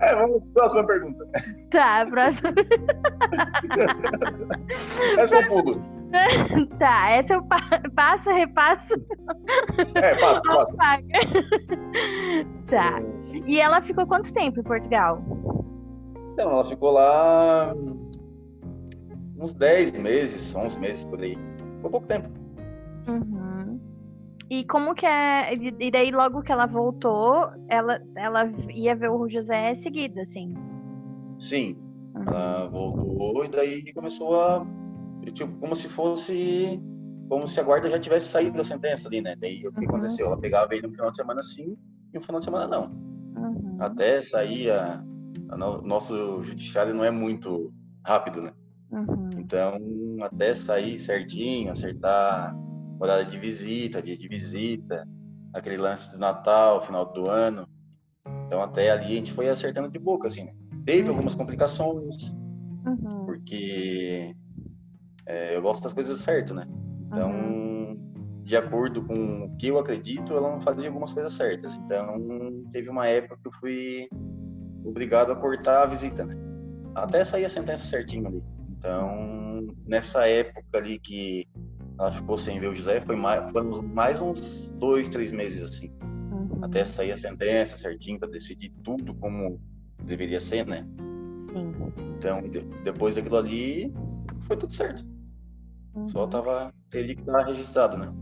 É, 0.00 0.14
vamos 0.14 0.42
próxima 0.52 0.86
pergunta. 0.86 1.26
Tá, 1.70 2.04
próximo. 2.06 2.50
Essa 5.18 5.38
eu 5.38 5.48
pulo. 5.48 5.82
Tá, 6.78 7.10
essa 7.10 7.34
eu 7.34 7.42
pa- 7.44 7.80
passa, 7.94 8.32
repassa, 8.32 8.94
É, 9.96 10.14
passa. 10.16 10.76
paga. 10.76 11.06
Tá. 12.70 13.00
E 13.46 13.60
ela 13.60 13.82
ficou 13.82 14.06
quanto 14.06 14.32
tempo 14.32 14.60
em 14.60 14.62
Portugal? 14.62 15.22
Então, 16.32 16.50
ela 16.50 16.64
ficou 16.64 16.90
lá 16.92 17.72
uns 19.38 19.54
10 19.54 19.92
meses, 19.98 20.54
11 20.56 20.78
meses 20.80 21.04
por 21.04 21.20
aí. 21.20 21.36
Ficou 21.76 21.90
pouco 21.90 22.06
tempo. 22.06 22.28
Uhum. 23.08 23.78
E 24.50 24.64
como 24.64 24.94
que 24.94 25.06
é. 25.06 25.54
E 25.54 25.90
daí, 25.90 26.10
logo 26.10 26.42
que 26.42 26.50
ela 26.52 26.66
voltou, 26.66 27.48
ela, 27.68 28.00
ela 28.16 28.50
ia 28.72 28.94
ver 28.96 29.10
o 29.10 29.28
José 29.28 29.74
seguida, 29.76 30.22
assim. 30.22 30.54
Sim, 31.38 31.76
Uhum. 32.14 32.22
ela 32.28 32.68
voltou 32.68 33.44
e 33.44 33.48
daí 33.48 33.92
começou 33.92 34.40
a. 34.40 34.66
Tipo, 35.32 35.56
como 35.58 35.74
se 35.74 35.88
fosse. 35.88 36.80
Como 37.28 37.48
se 37.48 37.58
a 37.58 37.62
guarda 37.62 37.88
já 37.88 37.98
tivesse 37.98 38.28
saído 38.28 38.56
da 38.58 38.64
sentença 38.64 39.08
ali, 39.08 39.20
né? 39.22 39.34
Daí 39.40 39.66
o 39.66 39.72
que 39.72 39.80
Uhum. 39.80 39.88
aconteceu? 39.88 40.26
Ela 40.26 40.38
pegava 40.38 40.74
ele 40.74 40.86
no 40.86 40.92
final 40.92 41.10
de 41.10 41.16
semana 41.16 41.40
sim 41.42 41.76
e 42.12 42.18
no 42.18 42.22
final 42.24 42.38
de 42.38 42.44
semana 42.44 42.66
não. 42.68 42.90
Uhum. 43.36 43.76
Até 43.80 44.20
sair 44.22 44.70
a. 44.70 45.02
a 45.48 45.56
no- 45.56 45.80
nosso 45.82 46.42
judiciário 46.42 46.94
não 46.94 47.02
é 47.04 47.10
muito 47.10 47.72
rápido, 48.04 48.42
né? 48.42 48.52
Uhum. 48.92 49.30
Então, 49.38 49.78
até 50.22 50.54
sair 50.54 50.98
certinho, 50.98 51.70
acertar 51.70 52.54
horário 53.00 53.26
de 53.26 53.38
visita, 53.38 54.02
dia 54.02 54.16
de 54.16 54.28
visita, 54.28 55.06
aquele 55.52 55.76
lance 55.78 56.12
do 56.12 56.18
Natal, 56.18 56.80
final 56.82 57.10
do 57.12 57.26
ano. 57.28 57.66
Então, 58.46 58.62
até 58.62 58.90
ali 58.90 59.06
a 59.06 59.16
gente 59.16 59.32
foi 59.32 59.48
acertando 59.48 59.90
de 59.90 59.98
boca, 59.98 60.28
assim, 60.28 60.44
né? 60.44 60.52
Teve 60.84 61.08
algumas 61.08 61.34
complicações, 61.34 62.28
Uhum. 62.86 63.24
porque 63.26 64.34
é, 65.26 65.56
eu 65.56 65.62
gosto 65.62 65.82
das 65.84 65.92
coisas 65.92 66.20
certas, 66.20 66.56
né? 66.56 66.66
Então, 67.08 67.30
Uhum. 67.30 67.96
de 68.42 68.56
acordo 68.56 69.02
com 69.02 69.44
o 69.44 69.56
que 69.56 69.68
eu 69.68 69.78
acredito, 69.78 70.34
ela 70.34 70.50
não 70.50 70.60
fazia 70.60 70.88
algumas 70.88 71.12
coisas 71.12 71.32
certas. 71.32 71.74
Então, 71.76 72.64
teve 72.70 72.88
uma 72.90 73.06
época 73.06 73.38
que 73.40 73.48
eu 73.48 73.52
fui 73.52 74.08
obrigado 74.84 75.32
a 75.32 75.36
cortar 75.36 75.82
a 75.82 75.86
visita, 75.86 76.24
né? 76.24 76.34
Até 76.94 77.24
sair 77.24 77.44
a 77.44 77.48
sentença 77.48 77.84
certinho 77.86 78.26
ali. 78.28 78.42
Então, 78.76 79.66
nessa 79.86 80.26
época 80.28 80.62
ali 80.74 80.98
que 80.98 81.46
ela 81.98 82.10
ficou 82.12 82.36
sem 82.36 82.60
ver 82.60 82.68
o 82.68 82.74
José, 82.74 83.00
foi 83.00 83.16
mais, 83.16 83.50
foram 83.50 83.82
mais 83.82 84.20
uns 84.20 84.70
dois, 84.72 85.08
três 85.08 85.32
meses 85.32 85.62
assim, 85.62 85.90
Uhum. 86.02 86.58
até 86.62 86.84
sair 86.84 87.12
a 87.12 87.16
sentença 87.16 87.78
certinho 87.78 88.18
para 88.18 88.28
decidir 88.28 88.70
tudo 88.82 89.14
como 89.14 89.60
deveria 90.02 90.40
ser, 90.40 90.66
né? 90.66 90.84
Sim. 91.52 91.72
Então, 92.18 92.42
de- 92.42 92.64
depois 92.82 93.14
daquilo 93.14 93.36
ali, 93.36 93.92
foi 94.44 94.56
tudo 94.56 94.72
certo. 94.72 95.04
Só 96.06 96.24
Uhum. 96.24 96.30
tava 96.30 96.72
teria 96.90 97.14
que 97.14 97.22
estar 97.22 97.42
registrado, 97.42 97.96
né? 97.96 98.12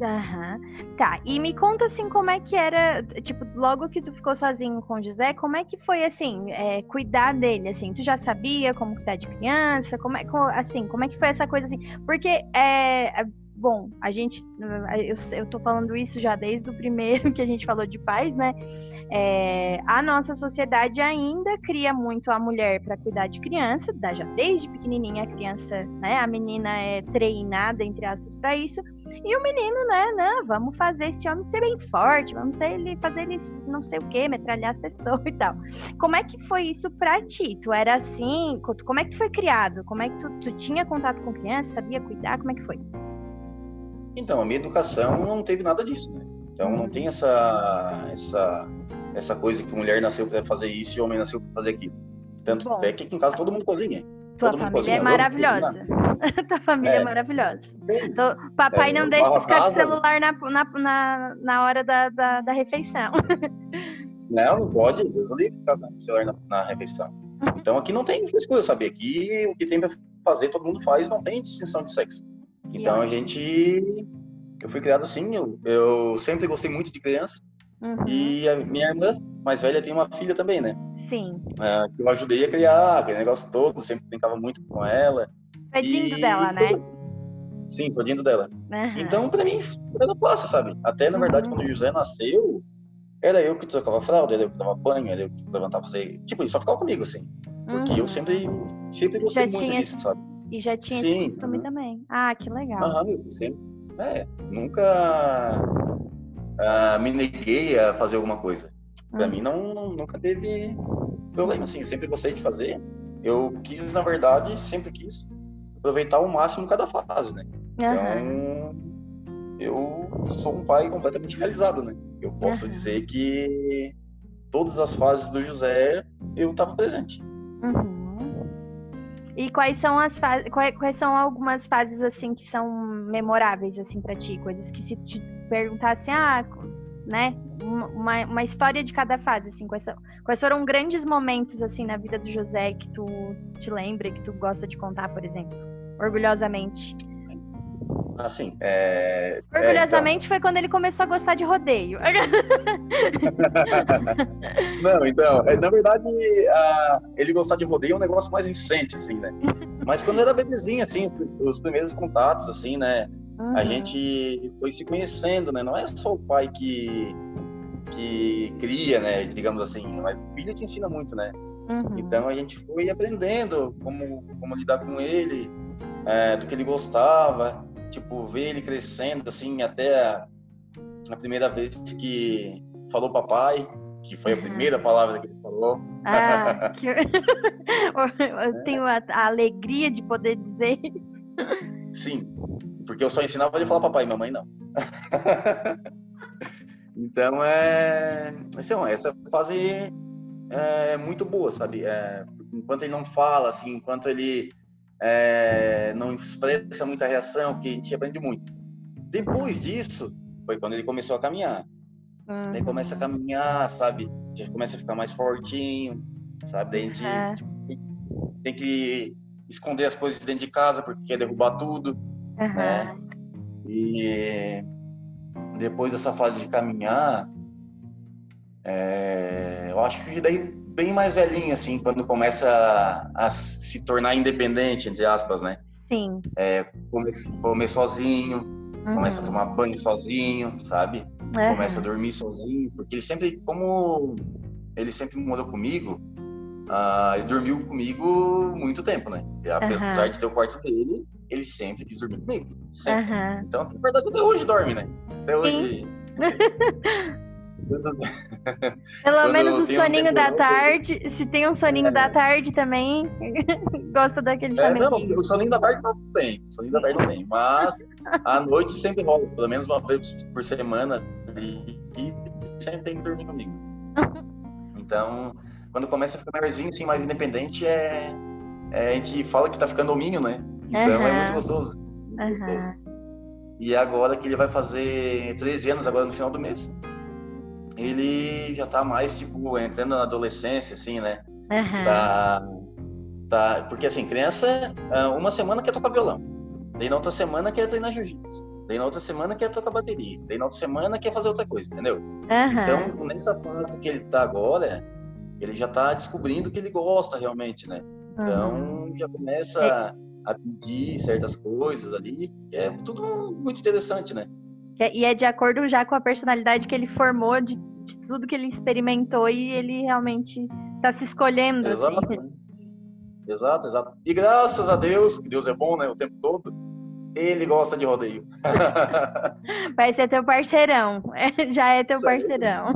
Aham. 0.00 0.60
Tá, 0.96 1.20
e 1.24 1.38
me 1.38 1.54
conta 1.54 1.86
assim 1.86 2.08
como 2.08 2.30
é 2.30 2.40
que 2.40 2.56
era, 2.56 3.02
tipo, 3.22 3.46
logo 3.54 3.88
que 3.88 4.02
tu 4.02 4.12
ficou 4.12 4.34
sozinho 4.34 4.82
com 4.82 4.94
o 4.94 5.02
José, 5.02 5.32
como 5.32 5.56
é 5.56 5.64
que 5.64 5.76
foi 5.76 6.04
assim, 6.04 6.50
é, 6.50 6.82
cuidar 6.82 7.34
dele, 7.34 7.68
assim, 7.68 7.92
tu 7.92 8.02
já 8.02 8.16
sabia 8.16 8.74
como 8.74 8.96
cuidar 8.96 9.16
de 9.16 9.28
criança, 9.28 9.96
como 9.98 10.16
é, 10.16 10.24
assim, 10.54 10.88
como 10.88 11.04
é 11.04 11.08
que 11.08 11.18
foi 11.18 11.28
essa 11.28 11.46
coisa 11.46 11.66
assim, 11.66 11.78
porque 12.04 12.28
é, 12.54 13.24
bom, 13.62 13.88
a 14.00 14.10
gente, 14.10 14.44
eu, 14.58 15.14
eu 15.38 15.46
tô 15.46 15.60
falando 15.60 15.96
isso 15.96 16.18
já 16.18 16.34
desde 16.34 16.68
o 16.68 16.76
primeiro 16.76 17.30
que 17.32 17.40
a 17.40 17.46
gente 17.46 17.64
falou 17.64 17.86
de 17.86 17.96
pais, 18.00 18.34
né? 18.34 18.52
É, 19.14 19.80
a 19.86 20.02
nossa 20.02 20.34
sociedade 20.34 21.00
ainda 21.00 21.56
cria 21.58 21.92
muito 21.92 22.30
a 22.30 22.38
mulher 22.40 22.82
para 22.82 22.96
cuidar 22.96 23.28
de 23.28 23.40
criança, 23.40 23.94
já 24.14 24.24
desde 24.34 24.68
pequenininha 24.68 25.22
a 25.22 25.26
criança, 25.26 25.84
né? 26.00 26.16
A 26.16 26.26
menina 26.26 26.76
é 26.76 27.02
treinada 27.02 27.84
entre 27.84 28.04
aspas 28.04 28.34
para 28.34 28.56
isso 28.56 28.80
e 29.24 29.36
o 29.36 29.42
menino, 29.42 29.86
né? 29.86 30.12
Não, 30.16 30.46
vamos 30.46 30.74
fazer 30.76 31.10
esse 31.10 31.28
homem 31.28 31.44
ser 31.44 31.60
bem 31.60 31.78
forte, 31.88 32.34
vamos 32.34 32.60
ele, 32.60 32.96
fazer 32.96 33.22
ele 33.22 33.38
não 33.66 33.80
sei 33.80 34.00
o 34.00 34.08
que, 34.08 34.28
metralhar 34.28 34.72
as 34.72 34.78
pessoas 34.82 35.20
e 35.24 35.32
tal. 35.32 35.54
Como 36.00 36.16
é 36.16 36.24
que 36.24 36.42
foi 36.48 36.64
isso 36.64 36.90
pra 36.90 37.24
ti? 37.24 37.56
Tu 37.62 37.72
era 37.72 37.96
assim? 37.96 38.60
Como 38.84 38.98
é 38.98 39.04
que 39.04 39.16
foi 39.16 39.30
criado? 39.30 39.84
Como 39.84 40.02
é 40.02 40.08
que 40.08 40.18
tu, 40.18 40.30
tu 40.40 40.52
tinha 40.56 40.84
contato 40.84 41.22
com 41.22 41.32
criança, 41.32 41.74
sabia 41.74 42.00
cuidar? 42.00 42.38
Como 42.38 42.50
é 42.50 42.54
que 42.54 42.62
foi? 42.62 42.80
Então, 44.16 44.40
a 44.40 44.44
minha 44.44 44.60
educação 44.60 45.24
não 45.24 45.42
teve 45.42 45.62
nada 45.62 45.84
disso, 45.84 46.12
né? 46.12 46.26
Então 46.52 46.70
não 46.76 46.88
tem 46.88 47.06
essa 47.06 48.08
essa 48.12 48.68
essa 49.14 49.36
coisa 49.36 49.64
que 49.64 49.74
mulher 49.74 50.00
nasceu 50.00 50.26
para 50.26 50.44
fazer 50.44 50.68
isso 50.68 50.98
e 50.98 51.00
homem 51.00 51.18
nasceu 51.18 51.40
para 51.40 51.50
fazer 51.54 51.70
aquilo. 51.70 51.94
Tanto 52.44 52.68
Bom. 52.68 52.80
é 52.82 52.92
que 52.92 53.04
aqui 53.04 53.16
em 53.16 53.18
casa 53.18 53.36
todo 53.36 53.50
mundo 53.50 53.64
cozinha. 53.64 54.04
Tua 54.38 54.50
todo 54.50 54.60
família 54.60 54.72
cozinha, 54.72 54.96
é 54.96 55.00
maravilhosa. 55.00 55.86
Tua 56.48 56.60
família 56.60 56.96
é, 56.96 57.00
é 57.00 57.04
maravilhosa. 57.04 57.60
Então, 58.04 58.36
papai 58.56 58.90
é, 58.90 58.92
não 58.92 59.08
deixa 59.08 59.30
de 59.30 59.40
ficar 59.40 59.68
de 59.68 59.74
celular 59.74 60.20
na, 60.20 60.32
na, 60.32 60.64
na, 60.64 61.34
na 61.40 61.64
hora 61.64 61.84
da, 61.84 62.08
da, 62.08 62.40
da, 62.40 62.52
refeição. 62.52 63.12
Não, 64.30 64.60
não 64.60 64.72
pode. 64.72 65.08
Deus 65.08 65.30
livre 65.32 65.58
ficar 65.58 65.78
com 65.78 65.94
o 65.94 66.00
celular 66.00 66.26
na, 66.26 66.34
na 66.48 66.64
refeição. 66.66 67.12
Então 67.56 67.76
aqui 67.76 67.92
não 67.92 68.04
tem 68.04 68.26
frescura, 68.28 68.62
sabe? 68.62 68.86
Aqui 68.86 69.46
o 69.46 69.56
que 69.56 69.66
tem 69.66 69.80
para 69.80 69.90
fazer 70.24 70.48
todo 70.48 70.64
mundo 70.64 70.82
faz, 70.82 71.08
não 71.08 71.22
tem 71.22 71.42
distinção 71.42 71.84
de 71.84 71.92
sexo. 71.92 72.24
Então 72.72 73.00
a 73.00 73.06
gente. 73.06 74.06
Eu 74.62 74.68
fui 74.68 74.80
criado 74.80 75.02
assim, 75.02 75.34
eu, 75.34 75.58
eu 75.64 76.16
sempre 76.16 76.46
gostei 76.46 76.70
muito 76.70 76.92
de 76.92 77.00
criança. 77.00 77.40
Uhum. 77.80 78.08
E 78.08 78.48
a 78.48 78.56
minha 78.56 78.90
irmã 78.90 79.18
mais 79.44 79.60
velha 79.60 79.82
tem 79.82 79.92
uma 79.92 80.08
filha 80.12 80.34
também, 80.34 80.60
né? 80.60 80.76
Sim. 81.08 81.42
É, 81.60 81.88
que 81.88 82.00
eu 82.00 82.08
ajudei 82.08 82.44
a 82.44 82.48
criar, 82.48 82.98
aquele 82.98 83.18
negócio 83.18 83.50
todo, 83.50 83.82
sempre 83.82 84.06
brincava 84.06 84.36
muito 84.36 84.64
com 84.66 84.84
ela. 84.84 85.28
Fedindo 85.72 86.16
e... 86.16 86.20
dela, 86.20 86.52
né? 86.52 86.70
Sim, 87.68 87.92
fedindo 87.92 88.22
dela. 88.22 88.48
Uhum. 88.52 89.00
Então, 89.00 89.28
pra 89.28 89.44
mim, 89.44 89.58
era 90.00 90.14
fácil, 90.16 90.48
sabe? 90.48 90.78
Até, 90.84 91.10
na 91.10 91.18
verdade, 91.18 91.48
uhum. 91.48 91.56
quando 91.56 91.66
o 91.66 91.68
José 91.68 91.90
nasceu, 91.90 92.62
era 93.20 93.42
eu 93.42 93.58
que 93.58 93.66
trocava 93.66 94.00
fralda, 94.00 94.34
era 94.34 94.44
eu 94.44 94.50
que 94.50 94.56
dava 94.56 94.74
banho, 94.74 95.08
era 95.08 95.22
eu 95.22 95.30
que 95.30 95.44
levantava 95.50 95.82
fazer. 95.82 96.20
Tipo, 96.24 96.42
ele 96.42 96.50
só 96.50 96.60
ficava 96.60 96.78
comigo, 96.78 97.02
assim. 97.02 97.22
Porque 97.66 97.92
eu 97.92 98.00
uhum. 98.00 98.06
sempre, 98.06 98.48
sempre 98.92 99.18
gostei 99.18 99.50
já 99.50 99.58
muito 99.58 99.70
tinha... 99.70 99.80
disso, 99.80 100.00
sabe? 100.00 100.20
E 100.52 100.60
já 100.60 100.76
tinha 100.76 101.00
Sim, 101.00 101.24
esse 101.24 101.34
costume 101.36 101.56
uhum. 101.56 101.62
também. 101.62 102.04
Ah, 102.10 102.34
que 102.34 102.50
legal. 102.50 103.08
Eu 103.08 103.30
sempre. 103.30 103.58
É, 103.98 104.26
nunca 104.50 105.58
uh, 105.62 107.02
me 107.02 107.10
neguei 107.10 107.78
a 107.78 107.94
fazer 107.94 108.16
alguma 108.16 108.36
coisa. 108.36 108.70
Para 109.10 109.26
mim, 109.26 109.40
não, 109.40 109.72
não, 109.72 109.92
nunca 109.92 110.18
teve 110.18 110.76
problema, 111.32 111.64
assim. 111.64 111.80
Eu 111.80 111.86
sempre 111.86 112.06
gostei 112.06 112.34
de 112.34 112.42
fazer. 112.42 112.78
Eu 113.22 113.58
quis, 113.64 113.94
na 113.94 114.02
verdade, 114.02 114.60
sempre 114.60 114.92
quis 114.92 115.26
aproveitar 115.78 116.18
ao 116.18 116.28
máximo 116.28 116.68
cada 116.68 116.86
fase, 116.86 117.34
né? 117.34 117.46
Então, 117.78 118.74
eu 119.58 120.30
sou 120.30 120.58
um 120.58 120.64
pai 120.64 120.90
completamente 120.90 121.38
realizado, 121.38 121.82
né? 121.82 121.94
Eu 122.20 122.30
posso 122.32 122.68
dizer 122.68 123.06
que 123.06 123.94
todas 124.50 124.78
as 124.78 124.94
fases 124.94 125.30
do 125.30 125.42
José 125.42 126.04
eu 126.36 126.50
estava 126.50 126.76
presente. 126.76 127.22
Uhum. 127.62 127.91
E 129.36 129.50
quais 129.50 129.78
são 129.78 129.98
as 129.98 130.18
quais, 130.50 130.76
quais, 130.76 130.96
são 130.96 131.16
algumas 131.16 131.66
fases 131.66 132.02
assim 132.02 132.34
que 132.34 132.48
são 132.48 132.70
memoráveis 133.06 133.78
assim 133.78 134.00
para 134.00 134.14
ti, 134.14 134.38
coisas 134.38 134.70
que 134.70 134.82
se 134.82 134.96
te 134.96 135.20
perguntasse, 135.48 136.10
ah, 136.10 136.44
né, 137.06 137.34
uma, 137.62 138.24
uma 138.24 138.44
história 138.44 138.82
de 138.82 138.92
cada 138.92 139.16
fase, 139.18 139.48
assim, 139.48 139.66
quais, 139.66 139.84
são, 139.84 139.94
quais 140.24 140.40
foram 140.40 140.64
grandes 140.64 141.04
momentos 141.04 141.62
assim 141.62 141.84
na 141.84 141.96
vida 141.96 142.18
do 142.18 142.30
José 142.30 142.74
que 142.74 142.88
tu 142.90 143.06
te 143.58 143.70
lembra, 143.70 144.10
que 144.10 144.22
tu 144.22 144.32
gosta 144.34 144.66
de 144.66 144.76
contar, 144.76 145.08
por 145.08 145.24
exemplo, 145.24 145.58
orgulhosamente? 145.98 146.94
Assim, 148.18 148.54
é... 148.60 149.42
Orgulhosamente 149.54 150.24
é, 150.24 150.26
então... 150.26 150.28
foi 150.28 150.40
quando 150.40 150.58
ele 150.58 150.68
começou 150.68 151.04
a 151.04 151.06
gostar 151.06 151.34
de 151.34 151.44
rodeio. 151.44 151.98
Não, 154.82 155.06
então, 155.06 155.44
é, 155.46 155.56
na 155.56 155.70
verdade, 155.70 156.04
a... 156.48 157.00
ele 157.16 157.32
gostar 157.32 157.56
de 157.56 157.64
rodeio 157.64 157.94
é 157.94 157.96
um 157.96 158.00
negócio 158.00 158.30
mais 158.32 158.44
recente, 158.46 158.96
assim, 158.96 159.14
né? 159.14 159.32
Mas 159.84 160.02
quando 160.02 160.20
era 160.20 160.34
bebezinho, 160.34 160.82
assim, 160.82 161.06
os, 161.06 161.14
os 161.40 161.58
primeiros 161.58 161.94
contatos, 161.94 162.48
assim, 162.48 162.76
né? 162.76 163.08
Uhum. 163.38 163.56
A 163.56 163.64
gente 163.64 164.52
foi 164.60 164.70
se 164.70 164.84
conhecendo, 164.84 165.50
né? 165.52 165.62
Não 165.62 165.76
é 165.76 165.86
só 165.86 166.14
o 166.14 166.18
pai 166.18 166.48
que, 166.48 167.14
que 167.90 168.54
cria, 168.60 169.00
né? 169.00 169.24
Digamos 169.24 169.60
assim, 169.60 170.00
mas 170.00 170.16
o 170.16 170.34
filho 170.34 170.54
te 170.54 170.64
ensina 170.64 170.88
muito, 170.88 171.16
né? 171.16 171.32
Uhum. 171.68 171.98
Então 171.98 172.28
a 172.28 172.34
gente 172.34 172.58
foi 172.58 172.90
aprendendo 172.90 173.74
como, 173.82 174.22
como 174.40 174.54
lidar 174.54 174.78
com 174.78 175.00
ele, 175.00 175.50
é, 176.04 176.36
do 176.36 176.46
que 176.46 176.54
ele 176.54 176.64
gostava 176.64 177.64
tipo, 177.92 178.26
ver 178.26 178.48
ele 178.48 178.62
crescendo, 178.62 179.28
assim, 179.28 179.62
até 179.62 180.02
a, 180.02 180.26
a 181.10 181.16
primeira 181.16 181.48
vez 181.48 181.76
que 181.92 182.62
falou 182.90 183.12
papai, 183.12 183.68
que 184.02 184.16
foi 184.16 184.32
a 184.32 184.34
uhum. 184.34 184.40
primeira 184.40 184.78
palavra 184.78 185.20
que 185.20 185.26
ele 185.26 185.38
falou. 185.40 185.80
Ah, 186.04 186.72
que... 186.74 186.88
eu 186.88 188.64
tenho 188.64 188.84
a, 188.84 189.00
a, 189.08 189.26
alegria 189.26 189.90
de 189.90 190.02
poder 190.02 190.36
dizer. 190.36 190.78
Sim, 191.92 192.34
porque 192.86 193.04
eu 193.04 193.10
só 193.10 193.22
ensinava 193.22 193.56
ele 193.56 193.64
a 193.64 193.66
falar 193.66 193.82
papai, 193.82 194.06
mamãe 194.06 194.30
não. 194.30 194.48
então, 196.96 197.44
é... 197.44 198.34
Assim, 198.56 198.74
essa 198.88 199.14
fase 199.30 199.92
é 200.50 200.96
muito 200.96 201.24
boa, 201.24 201.52
sabe? 201.52 201.84
É... 201.84 202.24
Enquanto 202.52 202.82
ele 202.82 202.92
não 202.92 203.04
fala, 203.04 203.50
assim, 203.50 203.76
enquanto 203.76 204.08
ele 204.08 204.50
é, 205.04 205.92
não 205.94 206.14
expressa 206.14 206.86
muita 206.86 207.08
reação, 207.08 207.58
que 207.60 207.68
a 207.68 207.72
gente 207.72 207.92
aprende 207.92 208.20
muito. 208.20 208.52
Depois 209.10 209.60
disso, 209.60 210.16
foi 210.46 210.60
quando 210.60 210.74
ele 210.74 210.84
começou 210.84 211.16
a 211.16 211.18
caminhar. 211.18 211.66
Uhum. 212.28 212.52
Daí 212.52 212.62
começa 212.62 212.94
a 212.94 212.98
caminhar, 212.98 213.68
sabe? 213.68 214.08
Já 214.32 214.48
começa 214.48 214.76
a 214.76 214.78
ficar 214.78 214.94
mais 214.94 215.10
fortinho, 215.10 216.00
sabe? 216.44 216.70
Daí 216.70 216.82
a 216.82 216.84
gente 216.84 217.04
uhum. 217.04 217.34
tipo, 217.34 217.66
tem, 217.66 217.80
tem, 218.44 218.54
que 218.54 219.16
esconder 219.50 219.86
as 219.86 219.96
coisas 219.96 220.20
dentro 220.20 220.46
de 220.46 220.52
casa 220.52 220.82
porque 220.82 221.02
quer 221.02 221.18
derrubar 221.18 221.56
tudo, 221.56 221.98
uhum. 222.38 222.54
né? 222.54 222.96
E 223.66 224.64
depois 225.58 225.90
dessa 225.90 226.12
fase 226.12 226.44
de 226.44 226.48
caminhar, 226.48 227.28
é, 228.64 229.66
eu 229.68 229.80
acho 229.80 230.04
que 230.04 230.20
daí 230.20 230.61
bem 230.74 230.92
mais 230.92 231.14
velhinho, 231.14 231.52
assim, 231.52 231.78
quando 231.78 232.04
começa 232.04 232.48
a, 233.14 233.26
a 233.26 233.30
se 233.30 233.84
tornar 233.84 234.14
independente, 234.14 234.88
entre 234.88 235.04
aspas, 235.04 235.40
né? 235.40 235.58
Sim. 235.88 236.22
É, 236.36 236.64
comer, 236.90 237.12
comer 237.40 237.68
sozinho, 237.68 238.38
uhum. 238.38 238.94
começa 238.94 239.22
a 239.22 239.26
tomar 239.26 239.46
banho 239.46 239.76
sozinho, 239.76 240.58
sabe? 240.58 241.06
Uhum. 241.20 241.54
Começa 241.54 241.80
a 241.80 241.82
dormir 241.82 242.12
sozinho, 242.12 242.70
porque 242.76 242.94
ele 242.94 243.02
sempre, 243.02 243.36
como 243.44 244.16
ele 244.76 244.90
sempre 244.90 245.20
morou 245.20 245.46
comigo, 245.46 246.00
uh, 246.68 247.14
ele 247.16 247.24
dormiu 247.24 247.66
comigo 247.66 248.54
muito 248.56 248.82
tempo, 248.82 249.10
né? 249.10 249.24
Apesar 249.50 250.06
uhum. 250.06 250.10
de 250.10 250.18
ter 250.18 250.26
o 250.26 250.30
quarto 250.30 250.60
dele, 250.62 251.06
ele 251.28 251.44
sempre 251.44 251.84
quis 251.84 251.98
dormir 251.98 252.20
comigo. 252.20 252.48
Sempre. 252.70 253.14
Então, 253.44 253.64
na 253.64 253.80
verdade, 253.80 254.08
até 254.08 254.22
hoje 254.22 254.44
dorme, 254.44 254.74
né? 254.74 254.88
Até 255.22 255.36
hoje. 255.36 255.86
Pelo 259.04 259.32
menos 259.32 259.58
o 259.60 259.66
soninho 259.66 260.10
um 260.10 260.14
da 260.14 260.32
tarde. 260.32 261.10
Se 261.10 261.26
tem 261.26 261.48
um 261.48 261.54
soninho 261.54 261.88
é. 261.88 261.90
da 261.90 262.10
tarde 262.10 262.52
também, 262.52 263.10
gosta 263.94 264.20
daquele 264.20 264.58
é, 264.60 264.74
Não, 264.74 264.96
o 265.16 265.24
soninho 265.24 265.50
da 265.50 265.58
tarde 265.58 265.80
não 265.82 265.94
tem. 266.12 266.42
O 266.48 266.52
soninho 266.52 266.72
da 266.72 266.80
tarde 266.80 266.98
não 266.98 267.06
tem. 267.06 267.26
Mas 267.28 267.86
à 268.24 268.40
noite 268.40 268.72
sempre 268.72 269.02
rola, 269.02 269.26
pelo 269.28 269.48
menos 269.48 269.66
uma 269.66 269.80
vez 269.80 270.14
por 270.32 270.42
semana. 270.42 271.02
E, 271.36 271.78
e 271.96 272.14
sempre 272.58 272.82
tem 272.82 272.96
que 272.96 273.02
dormir 273.02 273.24
comigo. 273.24 273.52
Então, 274.76 275.34
quando 275.70 275.86
começa 275.86 276.16
a 276.16 276.20
ficar 276.20 276.32
maiorzinho, 276.40 276.68
assim, 276.68 276.84
mais 276.84 277.02
independente, 277.02 277.66
é, 277.66 278.14
é, 278.72 278.88
a 278.88 278.94
gente 278.94 279.24
fala 279.24 279.48
que 279.48 279.58
tá 279.58 279.66
ficando 279.66 279.92
hominho, 279.92 280.20
né? 280.20 280.44
Então 280.68 281.00
uhum. 281.00 281.06
é 281.06 281.12
muito 281.12 281.32
gostoso. 281.32 281.80
Muito 281.80 282.20
uhum. 282.20 282.28
gostoso. 282.28 282.74
E 283.60 283.76
agora 283.76 284.16
que 284.16 284.26
ele 284.26 284.36
vai 284.36 284.50
fazer 284.50 285.36
13 285.36 285.70
anos 285.70 285.86
agora 285.86 286.04
no 286.04 286.12
final 286.12 286.30
do 286.30 286.38
mês 286.38 286.76
ele 287.76 288.54
já 288.54 288.66
tá 288.66 288.84
mais, 288.84 289.18
tipo, 289.18 289.58
entrando 289.58 289.90
na 289.90 290.02
adolescência, 290.02 290.74
assim, 290.74 291.00
né? 291.00 291.22
Uhum. 291.50 291.84
Tá, 291.84 292.48
tá, 293.28 293.66
porque, 293.68 293.86
assim, 293.86 294.08
criança, 294.08 294.74
ah, 294.90 295.10
uma 295.10 295.30
semana 295.30 295.62
quer 295.62 295.72
tocar 295.72 295.90
violão, 295.90 296.20
daí 296.78 296.88
na 296.88 296.96
outra 296.96 297.10
semana 297.10 297.52
quer 297.52 297.68
treinar 297.68 297.92
jiu-jitsu, 297.92 298.46
daí 298.68 298.78
na 298.78 298.84
outra 298.84 299.00
semana 299.00 299.34
quer 299.34 299.50
tocar 299.50 299.70
bateria, 299.70 300.18
daí 300.26 300.38
na 300.38 300.44
outra 300.44 300.58
semana 300.58 300.98
quer 300.98 301.12
fazer 301.12 301.28
outra 301.28 301.46
coisa, 301.46 301.72
entendeu? 301.72 301.96
Uhum. 301.96 302.62
Então, 302.62 303.06
nessa 303.06 303.34
fase 303.40 303.78
que 303.78 303.88
ele 303.88 304.00
tá 304.00 304.22
agora, 304.22 304.84
ele 305.40 305.54
já 305.54 305.68
tá 305.68 305.92
descobrindo 305.92 306.50
que 306.50 306.58
ele 306.58 306.70
gosta 306.70 307.18
realmente, 307.18 307.68
né? 307.68 307.82
Então, 308.14 308.54
uhum. 308.54 308.96
já 308.96 309.08
começa 309.08 309.94
a 310.24 310.34
pedir 310.34 311.00
certas 311.00 311.34
coisas 311.36 311.92
ali. 311.94 312.32
É 312.52 312.70
tudo 312.84 313.32
muito 313.32 313.58
interessante, 313.60 314.14
né? 314.14 314.26
É, 314.82 314.92
e 314.92 315.04
é 315.04 315.14
de 315.14 315.24
acordo 315.24 315.68
já 315.68 315.84
com 315.84 315.94
a 315.94 316.00
personalidade 316.00 316.66
que 316.66 316.74
ele 316.74 316.88
formou, 316.88 317.40
de, 317.40 317.54
de 317.56 318.00
tudo 318.08 318.26
que 318.26 318.34
ele 318.34 318.48
experimentou 318.48 319.28
e 319.28 319.52
ele 319.52 319.82
realmente 319.82 320.44
está 320.76 320.90
se 320.90 321.04
escolhendo. 321.04 321.68
Exato. 321.68 322.04
Assim. 322.04 322.32
Exato, 323.28 323.68
exato. 323.68 323.92
E 324.04 324.12
graças 324.12 324.68
a 324.68 324.74
Deus, 324.74 325.20
que 325.20 325.28
Deus 325.28 325.46
é 325.46 325.54
bom, 325.54 325.76
né, 325.76 325.88
o 325.88 325.94
tempo 325.94 326.16
todo, 326.20 326.52
ele 327.14 327.46
gosta 327.46 327.76
de 327.76 327.84
rodeio. 327.84 328.26
Vai 329.76 329.92
ser 329.92 330.08
teu 330.08 330.24
parceirão. 330.24 331.00
Já 331.50 331.74
é 331.74 331.84
teu 331.84 332.00
parceirão. 332.00 332.74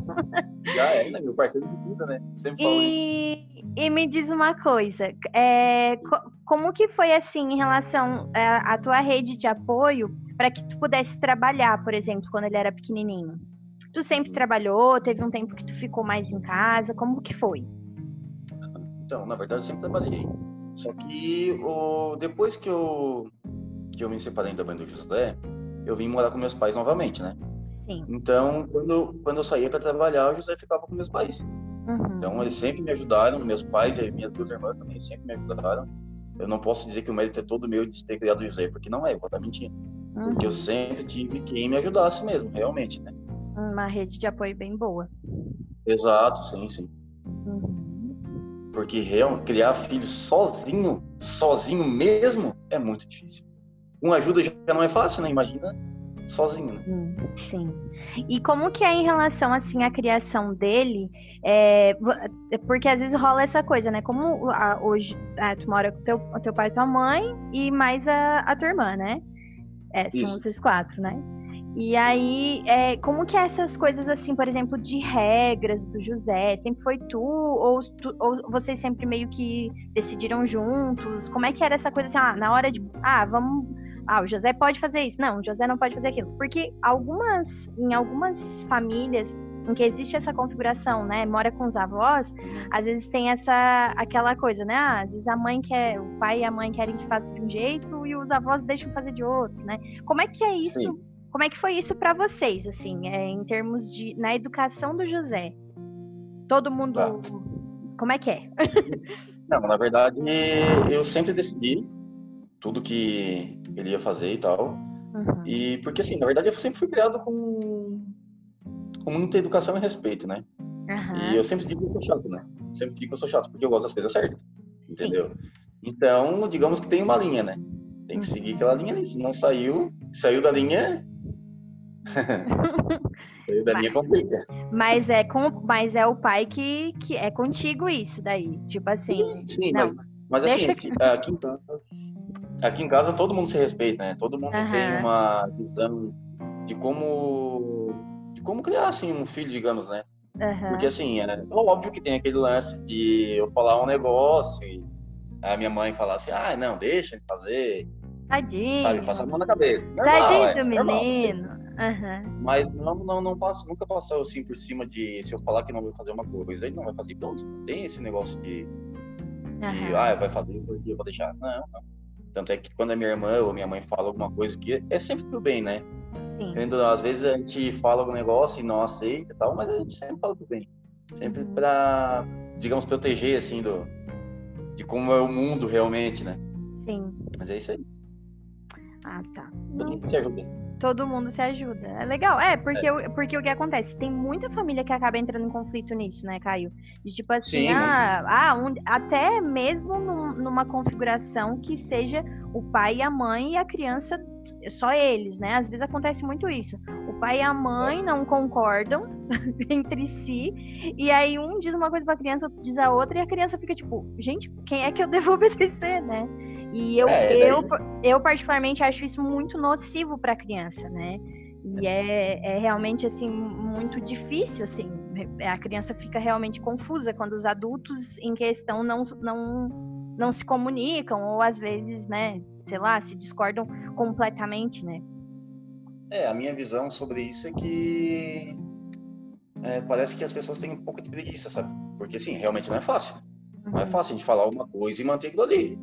Já 0.65 0.85
é, 0.91 1.11
né? 1.11 1.21
Meu 1.21 1.35
parceiro 1.35 1.67
de 1.67 1.89
vida, 1.89 2.07
né? 2.07 2.23
Sempre 2.37 2.63
falo 2.63 2.83
e... 2.83 2.87
isso. 2.87 3.67
E 3.77 3.91
me 3.91 4.07
diz 4.07 4.31
uma 4.31 4.55
coisa, 4.55 5.13
é, 5.35 5.99
como 6.47 6.73
que 6.73 6.89
foi 6.89 7.13
assim 7.13 7.53
em 7.53 7.57
relação 7.57 8.31
à, 8.35 8.75
à 8.75 8.79
tua 8.79 9.01
rede 9.01 9.37
de 9.37 9.47
apoio 9.47 10.09
para 10.37 10.51
que 10.51 10.67
tu 10.69 10.79
pudesse 10.79 11.19
trabalhar, 11.19 11.83
por 11.83 11.95
exemplo, 11.95 12.29
quando 12.31 12.45
ele 12.45 12.57
era 12.57 12.73
pequenininho? 12.73 13.39
Tu 13.93 14.03
sempre 14.03 14.31
trabalhou? 14.33 15.01
Teve 15.01 15.25
um 15.25 15.31
tempo 15.31 15.55
que 15.55 15.65
tu 15.65 15.75
ficou 15.75 16.05
mais 16.05 16.31
em 16.31 16.41
casa? 16.41 16.95
Como 16.95 17.23
que 17.23 17.33
foi? 17.33 17.65
Então, 19.05 19.25
na 19.25 19.37
verdade, 19.37 19.61
eu 19.61 19.63
sempre 19.63 19.83
trabalhei. 19.83 20.27
Só 20.75 20.93
que 20.93 21.59
o, 21.63 22.17
depois 22.17 22.57
que 22.57 22.69
eu 22.69 23.31
que 23.97 24.05
eu 24.05 24.11
me 24.11 24.21
separei 24.21 24.53
da 24.53 24.63
mãe 24.63 24.77
do 24.77 24.87
José, 24.87 25.35
eu 25.87 25.97
vim 25.97 26.07
morar 26.07 26.31
com 26.31 26.37
meus 26.37 26.53
pais 26.53 26.75
novamente, 26.75 27.23
né? 27.23 27.35
Sim. 27.87 28.05
Então, 28.09 28.67
quando, 28.71 29.19
quando 29.25 29.39
eu 29.39 29.45
saía 29.45 29.71
para 29.71 29.81
trabalhar, 29.81 30.33
o 30.33 30.37
José 30.37 30.55
ficava 30.59 30.83
com 30.83 30.95
meus 30.95 31.09
pais. 31.09 31.49
Uhum. 31.89 32.19
Então, 32.19 32.43
eles 32.43 32.57
sempre 32.57 32.83
me 32.83 32.91
ajudaram, 32.91 33.39
meus 33.39 33.63
pais 33.63 33.99
e 33.99 34.11
minhas 34.11 34.33
duas 34.33 34.51
irmãs 34.51 34.77
também 34.77 35.01
sempre 35.01 35.25
me 35.25 35.35
ajudaram. 35.35 35.89
Eu 36.39 36.47
não 36.47 36.59
posso 36.59 36.87
dizer 36.87 37.03
que 37.03 37.11
o 37.11 37.15
mérito 37.15 37.41
é 37.41 37.43
todo 37.43 37.67
meu 37.69 37.87
de 37.87 38.05
ter 38.05 38.19
criado 38.19 38.41
o 38.41 38.45
José, 38.45 38.69
porque 38.69 38.91
não 38.91 39.07
é, 39.07 39.17
vou 39.17 39.29
estar 39.29 39.41
mentindo. 39.41 39.75
Uhum. 40.17 40.25
Porque 40.25 40.47
eu 40.47 40.51
uhum. 40.51 40.53
sempre 40.53 41.05
tive 41.05 41.41
quem 41.41 41.69
me 41.69 41.77
ajudasse 41.77 42.25
mesmo, 42.25 42.51
realmente, 42.51 43.01
né? 43.03 43.13
Uma 43.57 43.87
rede 43.87 44.19
de 44.19 44.27
apoio 44.27 44.57
bem 44.57 44.77
boa. 44.77 45.09
Exato, 45.87 46.45
sim, 46.47 46.69
sim. 46.69 46.89
Uhum. 47.47 48.71
Porque 48.73 49.01
real, 49.01 49.39
criar 49.43 49.75
filhos 49.75 50.11
sozinho, 50.11 51.03
sozinho 51.19 51.85
mesmo, 51.85 52.55
é 52.71 52.79
muito 52.79 53.07
difícil 53.07 53.47
com 54.01 54.13
ajuda 54.13 54.43
já 54.43 54.53
não 54.69 54.83
é 54.83 54.89
fácil, 54.89 55.23
né? 55.23 55.31
Imagina 55.31 55.75
sozinho, 56.29 56.75
né? 56.75 56.83
Sim, 56.85 57.17
sim. 57.37 57.75
E 58.29 58.41
como 58.41 58.71
que 58.71 58.85
é 58.85 58.93
em 58.93 59.05
relação, 59.05 59.53
assim, 59.53 59.83
à 59.83 59.91
criação 59.91 60.55
dele? 60.55 61.09
É, 61.45 61.97
porque 62.67 62.89
às 62.89 63.01
vezes 63.01 63.21
rola 63.21 63.43
essa 63.43 63.63
coisa, 63.63 63.91
né? 63.91 64.03
Como 64.03 64.51
a, 64.51 64.79
hoje 64.83 65.17
a, 65.39 65.55
tu 65.57 65.69
mora 65.69 65.93
com 65.93 66.03
teu, 66.03 66.19
teu 66.43 66.53
pai 66.53 66.69
e 66.69 66.73
tua 66.73 66.87
mãe 66.87 67.25
e 67.53 67.71
mais 67.71 68.07
a, 68.09 68.41
a 68.41 68.57
tua 68.57 68.69
irmã, 68.69 68.97
né? 68.97 69.21
É, 69.97 70.11
são 70.11 70.21
Isso. 70.21 70.41
vocês 70.41 70.61
quatro, 70.61 71.01
né? 71.01 71.19
E 71.75 71.97
aí, 71.97 72.63
é, 72.67 72.97
como 72.99 73.25
que 73.25 73.37
essas 73.37 73.77
coisas 73.77 74.09
assim, 74.09 74.35
por 74.35 74.47
exemplo, 74.47 74.79
de 74.79 74.99
regras 74.99 75.87
do 75.87 76.03
José? 76.03 76.57
Sempre 76.59 76.83
foi 76.83 76.99
tu 76.99 77.21
ou, 77.21 77.81
tu, 77.81 78.15
ou 78.19 78.37
vocês 78.51 78.79
sempre 78.79 79.07
meio 79.07 79.29
que 79.29 79.71
decidiram 79.95 80.45
juntos? 80.45 81.29
Como 81.31 81.45
é 81.45 81.53
que 81.53 81.65
era 81.65 81.75
essa 81.75 81.91
coisa 81.91 82.09
assim, 82.09 82.19
ah, 82.19 82.37
na 82.37 82.53
hora 82.53 82.71
de, 82.71 82.83
ah, 83.03 83.25
vamos 83.25 83.67
ah, 84.07 84.23
o 84.23 84.27
José 84.27 84.53
pode 84.53 84.79
fazer 84.79 85.01
isso. 85.01 85.21
Não, 85.21 85.41
o 85.41 85.45
José 85.45 85.67
não 85.67 85.77
pode 85.77 85.95
fazer 85.95 86.09
aquilo. 86.09 86.31
Porque 86.37 86.73
algumas, 86.83 87.69
em 87.77 87.93
algumas 87.93 88.65
famílias 88.65 89.37
em 89.69 89.75
que 89.75 89.83
existe 89.85 90.17
essa 90.17 90.33
configuração, 90.33 91.05
né, 91.05 91.27
mora 91.27 91.51
com 91.51 91.67
os 91.67 91.77
avós, 91.77 92.33
às 92.71 92.85
vezes 92.85 93.09
tem 93.09 93.31
essa 93.31 93.93
aquela 93.97 94.37
coisa, 94.37 94.65
né? 94.65 94.75
Ah, 94.75 95.01
às 95.03 95.13
vezes 95.13 95.27
a 95.29 95.37
mãe 95.37 95.61
quer, 95.61 96.01
o 96.01 96.19
pai 96.19 96.41
e 96.41 96.45
a 96.45 96.51
mãe 96.51 96.73
querem 96.73 96.97
que 96.97 97.07
faça 97.07 97.33
de 97.33 97.41
um 97.41 97.49
jeito 97.49 98.07
e 98.07 98.15
os 98.17 98.31
avós 98.31 98.63
deixam 98.63 98.93
fazer 98.93 99.13
de 99.13 99.25
outro, 99.25 99.57
né? 99.65 99.79
Como 100.05 100.21
é 100.21 100.27
que 100.27 100.45
é 100.45 100.57
isso? 100.57 100.81
Sim. 100.81 101.03
Como 101.31 101.45
é 101.45 101.51
que 101.51 101.59
foi 101.59 101.73
isso 101.73 101.95
para 101.95 102.15
vocês, 102.15 102.67
assim, 102.67 103.09
é, 103.09 103.29
em 103.29 103.45
termos 103.45 103.93
de 103.93 104.15
na 104.15 104.35
educação 104.35 104.97
do 104.97 105.07
José? 105.07 105.53
Todo 106.49 106.71
mundo, 106.71 106.95
tá. 106.95 107.13
como 107.99 108.13
é 108.13 108.19
que 108.19 108.31
é? 108.31 108.49
Não, 109.49 109.61
na 109.61 109.77
verdade, 109.77 110.21
eu 110.91 111.05
sempre 111.05 111.33
decidi 111.33 111.87
tudo 112.61 112.83
que 112.83 113.61
ele 113.77 113.91
ia 113.91 114.01
fazer 114.01 114.33
e 114.33 114.39
tal. 114.39 114.71
Uhum. 115.15 115.47
E 115.47 115.79
porque 115.79 116.01
assim, 116.01 116.19
na 116.19 116.27
verdade 116.27 116.49
eu 116.49 116.55
sempre 116.55 116.79
fui 116.79 116.89
criado 116.89 117.19
com, 117.21 117.86
com 119.07 119.13
muita 119.13 119.39
educação 119.39 119.77
e 119.77 119.81
respeito, 119.81 120.27
né? 120.27 120.45
Uhum. 120.59 121.31
E 121.31 121.37
eu 121.37 121.45
sempre 121.45 121.65
digo 121.65 121.81
que 121.81 121.87
eu 121.87 121.91
sou 121.93 122.03
chato, 122.03 122.29
né? 122.29 122.45
Sempre 122.73 122.97
digo 122.97 123.11
que 123.11 123.15
eu 123.15 123.19
sou 123.19 123.29
chato, 123.29 123.49
porque 123.49 123.65
eu 123.65 123.71
gosto 123.71 123.85
das 123.85 123.93
coisas 123.93 124.11
certas. 124.11 124.45
Entendeu? 124.91 125.29
Sim. 125.29 125.51
Então, 125.85 126.49
digamos 126.49 126.81
que 126.81 126.89
tem 126.89 127.05
uma 127.05 127.17
linha, 127.17 127.45
né? 127.45 127.57
Tem 128.09 128.19
que 128.19 128.27
seguir 128.27 128.55
aquela 128.55 128.75
linha 128.75 128.93
ali. 128.93 129.05
Se 129.05 129.17
não 129.17 129.33
saiu, 129.33 129.93
saiu 130.13 130.43
da 130.43 130.51
linha. 130.51 131.07
saiu 133.47 133.65
da 133.65 133.75
mas, 133.75 133.83
linha 133.83 133.93
complica. 133.93 134.45
Mas 134.73 135.09
é, 135.09 135.23
com, 135.23 135.51
mas 135.65 135.95
é 135.95 136.05
o 136.05 136.17
pai 136.17 136.45
que, 136.45 136.93
que 136.95 137.17
é 137.17 137.31
contigo 137.31 137.89
isso 137.89 138.21
daí. 138.21 138.59
Tipo 138.67 138.91
assim. 138.91 139.19
Sim, 139.19 139.45
sim 139.47 139.73
não, 139.73 139.95
mas, 139.95 140.43
mas 140.43 140.45
assim, 140.47 140.67
aqui, 140.67 140.91
aqui 141.01 141.31
em 141.31 141.37
casa 141.37 141.61
aqui 142.61 142.83
em 142.83 142.89
casa 142.89 143.13
todo 143.13 143.33
mundo 143.33 143.49
se 143.49 143.57
respeita, 143.57 144.03
né? 144.03 144.17
Todo 144.19 144.37
mundo 144.37 144.57
uhum. 144.57 144.71
tem 144.73 144.99
uma 144.99 145.47
visão 145.57 146.13
de 146.67 146.75
como 146.75 147.76
como 148.47 148.63
criar 148.63 148.89
assim 148.89 149.13
um 149.13 149.27
filho, 149.27 149.51
digamos, 149.51 149.89
né? 149.89 150.05
Uhum. 150.37 150.71
Porque 150.71 150.87
assim, 150.87 151.21
é, 151.21 151.45
óbvio 151.51 151.91
que 151.91 152.01
tem 152.01 152.15
aquele 152.15 152.37
lance 152.37 152.87
de 152.87 153.37
eu 153.37 153.51
falar 153.51 153.83
um 153.83 153.87
negócio 153.87 154.67
e 154.67 154.85
a 155.43 155.57
minha 155.57 155.71
mãe 155.71 155.93
falar 155.93 156.15
assim, 156.15 156.31
ah, 156.31 156.57
não, 156.57 156.79
deixa 156.79 157.17
ele 157.17 157.25
fazer. 157.27 157.89
Tadinho. 158.29 158.77
Sabe, 158.77 159.05
passar 159.05 159.25
a 159.25 159.27
mão 159.27 159.39
na 159.39 159.47
cabeça. 159.47 159.93
Normal, 159.99 160.21
Tadinho 160.21 160.45
é, 160.45 160.55
do 160.55 160.65
menino. 160.65 161.49
Uhum. 161.79 162.41
Mas 162.43 162.73
não, 162.73 162.95
não, 162.95 163.21
não 163.21 163.39
passo, 163.39 163.69
nunca 163.69 163.87
passou 163.87 164.23
assim 164.23 164.43
por 164.43 164.57
cima 164.57 164.87
de 164.87 165.23
se 165.25 165.35
eu 165.35 165.39
falar 165.41 165.63
que 165.65 165.73
não 165.73 165.83
vou 165.83 165.93
fazer 165.95 166.13
uma 166.13 166.25
coisa, 166.25 166.67
ele 166.67 166.77
não 166.77 166.85
vai 166.85 166.95
fazer. 166.95 167.13
Então, 167.13 167.37
tem 167.67 167.85
esse 167.85 168.03
negócio 168.03 168.41
de, 168.41 168.65
de 168.65 169.95
ah, 169.95 170.15
vai 170.15 170.31
fazer 170.31 170.57
eu 170.57 170.97
vou 170.97 171.05
deixar. 171.05 171.35
Não, 171.35 171.65
não. 171.73 171.97
Tanto 172.33 172.53
é 172.53 172.57
que 172.57 172.75
quando 172.75 172.91
a 172.91 172.97
minha 172.97 173.11
irmã 173.11 173.39
ou 173.39 173.53
minha 173.53 173.67
mãe 173.67 173.81
fala 173.81 174.09
alguma 174.09 174.31
coisa 174.31 174.59
que 174.59 174.83
é 174.91 174.99
sempre 174.99 175.25
tudo 175.25 175.41
bem, 175.41 175.63
né? 175.63 175.83
Sim. 176.39 176.51
Entendeu? 176.51 176.87
Às 176.87 177.01
vezes 177.01 177.25
a 177.25 177.37
gente 177.37 177.73
fala 177.73 178.03
algum 178.03 178.13
negócio 178.13 178.61
e 178.61 178.67
não 178.67 178.83
aceita 178.83 179.33
e 179.33 179.37
tal, 179.37 179.55
mas 179.55 179.69
a 179.69 179.79
gente 179.79 179.95
sempre 179.95 180.19
fala 180.19 180.35
tudo 180.35 180.49
bem. 180.49 180.69
Sempre 181.15 181.43
uhum. 181.43 181.55
para, 181.55 182.27
digamos, 182.59 182.85
proteger, 182.85 183.39
assim, 183.39 183.63
do, 183.63 183.87
de 184.75 184.85
como 184.85 185.13
é 185.13 185.21
o 185.21 185.29
mundo 185.29 185.67
realmente, 185.67 186.25
né? 186.25 186.39
Sim. 186.85 187.15
Mas 187.39 187.51
é 187.51 187.57
isso 187.57 187.73
aí. 187.73 187.87
Ah, 189.05 189.23
tá. 189.35 189.51
Todo 189.79 189.91
mundo 189.91 190.09
se 190.09 190.17
ajuda. 190.17 190.67
Todo 190.79 191.07
mundo 191.07 191.31
se 191.31 191.41
ajuda. 191.41 191.87
É 191.87 192.05
legal. 192.05 192.39
É, 192.39 192.57
porque, 192.57 192.87
é. 192.87 193.09
porque 193.09 193.39
o 193.39 193.43
que 193.43 193.49
acontece? 193.49 193.97
Tem 193.97 194.11
muita 194.11 194.51
família 194.51 194.85
que 194.85 194.93
acaba 194.93 195.17
entrando 195.17 195.47
em 195.47 195.51
conflito 195.51 195.95
nisso, 195.95 196.27
né, 196.27 196.39
Caio? 196.39 196.71
De 197.05 197.15
tipo 197.15 197.33
assim, 197.33 197.69
Sim, 197.69 197.73
ah, 197.73 198.25
ah 198.27 198.55
um, 198.59 198.75
até 198.85 199.41
mesmo 199.41 199.99
num, 199.99 200.33
numa 200.33 200.67
configuração 200.67 201.59
que 201.61 201.79
seja 201.79 202.23
o 202.53 202.63
pai 202.63 202.97
e 202.97 203.03
a 203.03 203.11
mãe 203.11 203.53
e 203.53 203.57
a 203.57 203.65
criança, 203.65 204.19
só 204.71 204.93
eles, 204.93 205.39
né? 205.39 205.55
Às 205.55 205.69
vezes 205.69 205.83
acontece 205.83 206.25
muito 206.25 206.49
isso. 206.49 206.79
O 207.09 207.15
pai 207.15 207.39
e 207.39 207.43
a 207.43 207.53
mãe 207.53 208.03
não 208.03 208.25
concordam 208.25 209.07
entre 209.71 210.07
si, 210.07 210.53
e 210.97 211.11
aí 211.11 211.39
um 211.39 211.59
diz 211.59 211.75
uma 211.75 211.91
coisa 211.91 212.05
pra 212.05 212.17
criança, 212.17 212.47
outro 212.47 212.63
diz 212.63 212.77
a 212.79 212.91
outra, 212.91 213.19
e 213.19 213.21
a 213.21 213.27
criança 213.27 213.59
fica 213.59 213.75
tipo, 213.75 214.07
gente, 214.19 214.51
quem 214.67 214.85
é 214.85 214.93
que 214.93 215.03
eu 215.03 215.09
devo 215.09 215.33
obedecer, 215.33 216.03
né? 216.03 216.29
E 216.73 216.99
eu, 216.99 217.09
é, 217.09 217.51
eu, 217.51 217.63
eu 218.03 218.21
particularmente 218.21 218.83
acho 218.83 219.05
isso 219.05 219.23
muito 219.23 219.57
nocivo 219.57 220.19
para 220.19 220.33
a 220.33 220.37
criança, 220.37 220.89
né? 220.91 221.19
E 221.65 221.87
é, 221.87 222.57
é 222.57 222.59
realmente 222.59 223.07
assim 223.07 223.29
muito 223.29 224.01
difícil, 224.01 224.65
assim. 224.65 224.89
A 225.43 225.59
criança 225.59 225.95
fica 225.95 226.19
realmente 226.19 226.61
confusa 226.61 227.13
quando 227.13 227.33
os 227.33 227.45
adultos 227.45 228.19
em 228.19 228.35
questão 228.35 228.85
não, 228.85 229.03
não, 229.21 229.96
não 230.17 230.33
se 230.33 230.45
comunicam 230.45 231.23
ou 231.23 231.43
às 231.43 231.59
vezes, 231.59 232.07
né, 232.07 232.41
sei 232.63 232.79
lá, 232.79 233.01
se 233.01 233.15
discordam 233.15 233.67
completamente, 233.95 234.85
né? 234.85 235.03
É, 236.11 236.27
a 236.27 236.35
minha 236.35 236.55
visão 236.55 236.91
sobre 236.91 237.23
isso 237.23 237.49
é 237.49 237.53
que 237.53 238.57
é, 239.63 239.81
parece 239.81 240.17
que 240.17 240.25
as 240.25 240.33
pessoas 240.33 240.59
têm 240.59 240.71
um 240.71 240.85
pouco 240.85 241.03
de 241.03 241.11
preguiça, 241.11 241.51
sabe? 241.51 241.69
Porque 241.99 242.17
assim, 242.17 242.33
realmente 242.33 242.71
não 242.71 242.77
é 242.77 242.81
fácil. 242.81 243.17
Uhum. 243.65 243.73
Não 243.73 243.81
é 243.81 243.85
uhum. 243.85 243.91
fácil 243.91 244.15
a 244.15 244.17
gente 244.17 244.25
falar 244.25 244.47
uma 244.47 244.67
coisa 244.69 245.01
e 245.03 245.05
manter 245.05 245.29
aquilo 245.29 245.43
ali. 245.43 245.79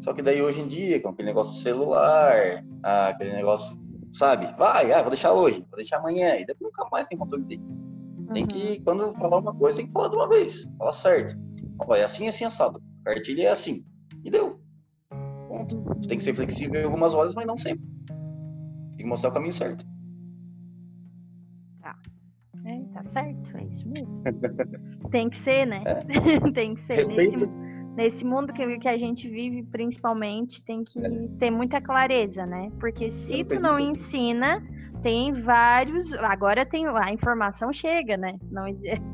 Só 0.00 0.12
que 0.12 0.22
daí 0.22 0.40
hoje 0.42 0.60
em 0.60 0.68
dia, 0.68 1.00
com 1.00 1.10
aquele 1.10 1.28
negócio 1.28 1.60
celular, 1.60 2.64
ah, 2.82 3.08
aquele 3.08 3.32
negócio, 3.32 3.80
sabe? 4.12 4.46
Vai, 4.56 4.92
ah, 4.92 5.00
vou 5.00 5.10
deixar 5.10 5.32
hoje, 5.32 5.60
vou 5.68 5.76
deixar 5.76 5.98
amanhã, 5.98 6.36
e 6.36 6.46
depois 6.46 6.70
nunca 6.72 6.88
mais 6.90 7.06
tem 7.06 7.18
controle 7.18 7.44
dele. 7.44 7.62
Tem 8.32 8.46
que, 8.46 8.78
uhum. 8.78 8.84
quando 8.84 9.12
falar 9.12 9.38
uma 9.38 9.54
coisa, 9.54 9.78
tem 9.78 9.86
que 9.86 9.92
falar 9.92 10.08
de 10.08 10.16
uma 10.16 10.28
vez, 10.28 10.68
falar 10.76 10.92
certo. 10.92 11.36
Olha, 11.86 12.00
é 12.00 12.04
assim, 12.04 12.28
assim, 12.28 12.44
assado. 12.44 12.82
A 13.08 13.42
é 13.42 13.48
assim. 13.48 13.84
E 14.24 14.30
deu. 14.30 14.60
Ponto. 15.48 15.82
Tem 16.06 16.18
que 16.18 16.24
ser 16.24 16.34
flexível 16.34 16.80
em 16.80 16.84
algumas 16.84 17.14
horas, 17.14 17.34
mas 17.34 17.46
não 17.46 17.56
sempre. 17.56 17.84
Tem 18.96 18.98
que 18.98 19.06
mostrar 19.06 19.30
o 19.30 19.32
caminho 19.32 19.52
certo. 19.52 19.84
Tá. 21.80 21.96
É, 22.66 22.82
tá 22.92 23.04
certo, 23.10 23.56
é 23.56 23.64
isso 23.64 23.88
mesmo. 23.88 24.14
tem 25.10 25.30
que 25.30 25.38
ser, 25.38 25.66
né? 25.66 25.82
É. 25.86 26.50
tem 26.52 26.74
que 26.74 26.82
ser. 26.82 26.96
Respeito, 26.96 27.50
nesse 27.96 28.24
mundo 28.24 28.52
que, 28.52 28.78
que 28.78 28.88
a 28.88 28.98
gente 28.98 29.28
vive, 29.28 29.62
principalmente, 29.62 30.62
tem 30.62 30.84
que 30.84 30.98
é. 30.98 31.28
ter 31.38 31.50
muita 31.50 31.80
clareza, 31.80 32.44
né? 32.44 32.70
Porque 32.78 33.10
se 33.10 33.42
tu 33.44 33.58
não 33.58 33.78
ensina, 33.78 34.62
tem 35.02 35.32
vários. 35.42 36.12
Agora 36.14 36.66
tem 36.66 36.86
a 36.86 37.12
informação 37.12 37.72
chega, 37.72 38.16
né? 38.16 38.36
Não, 38.50 38.66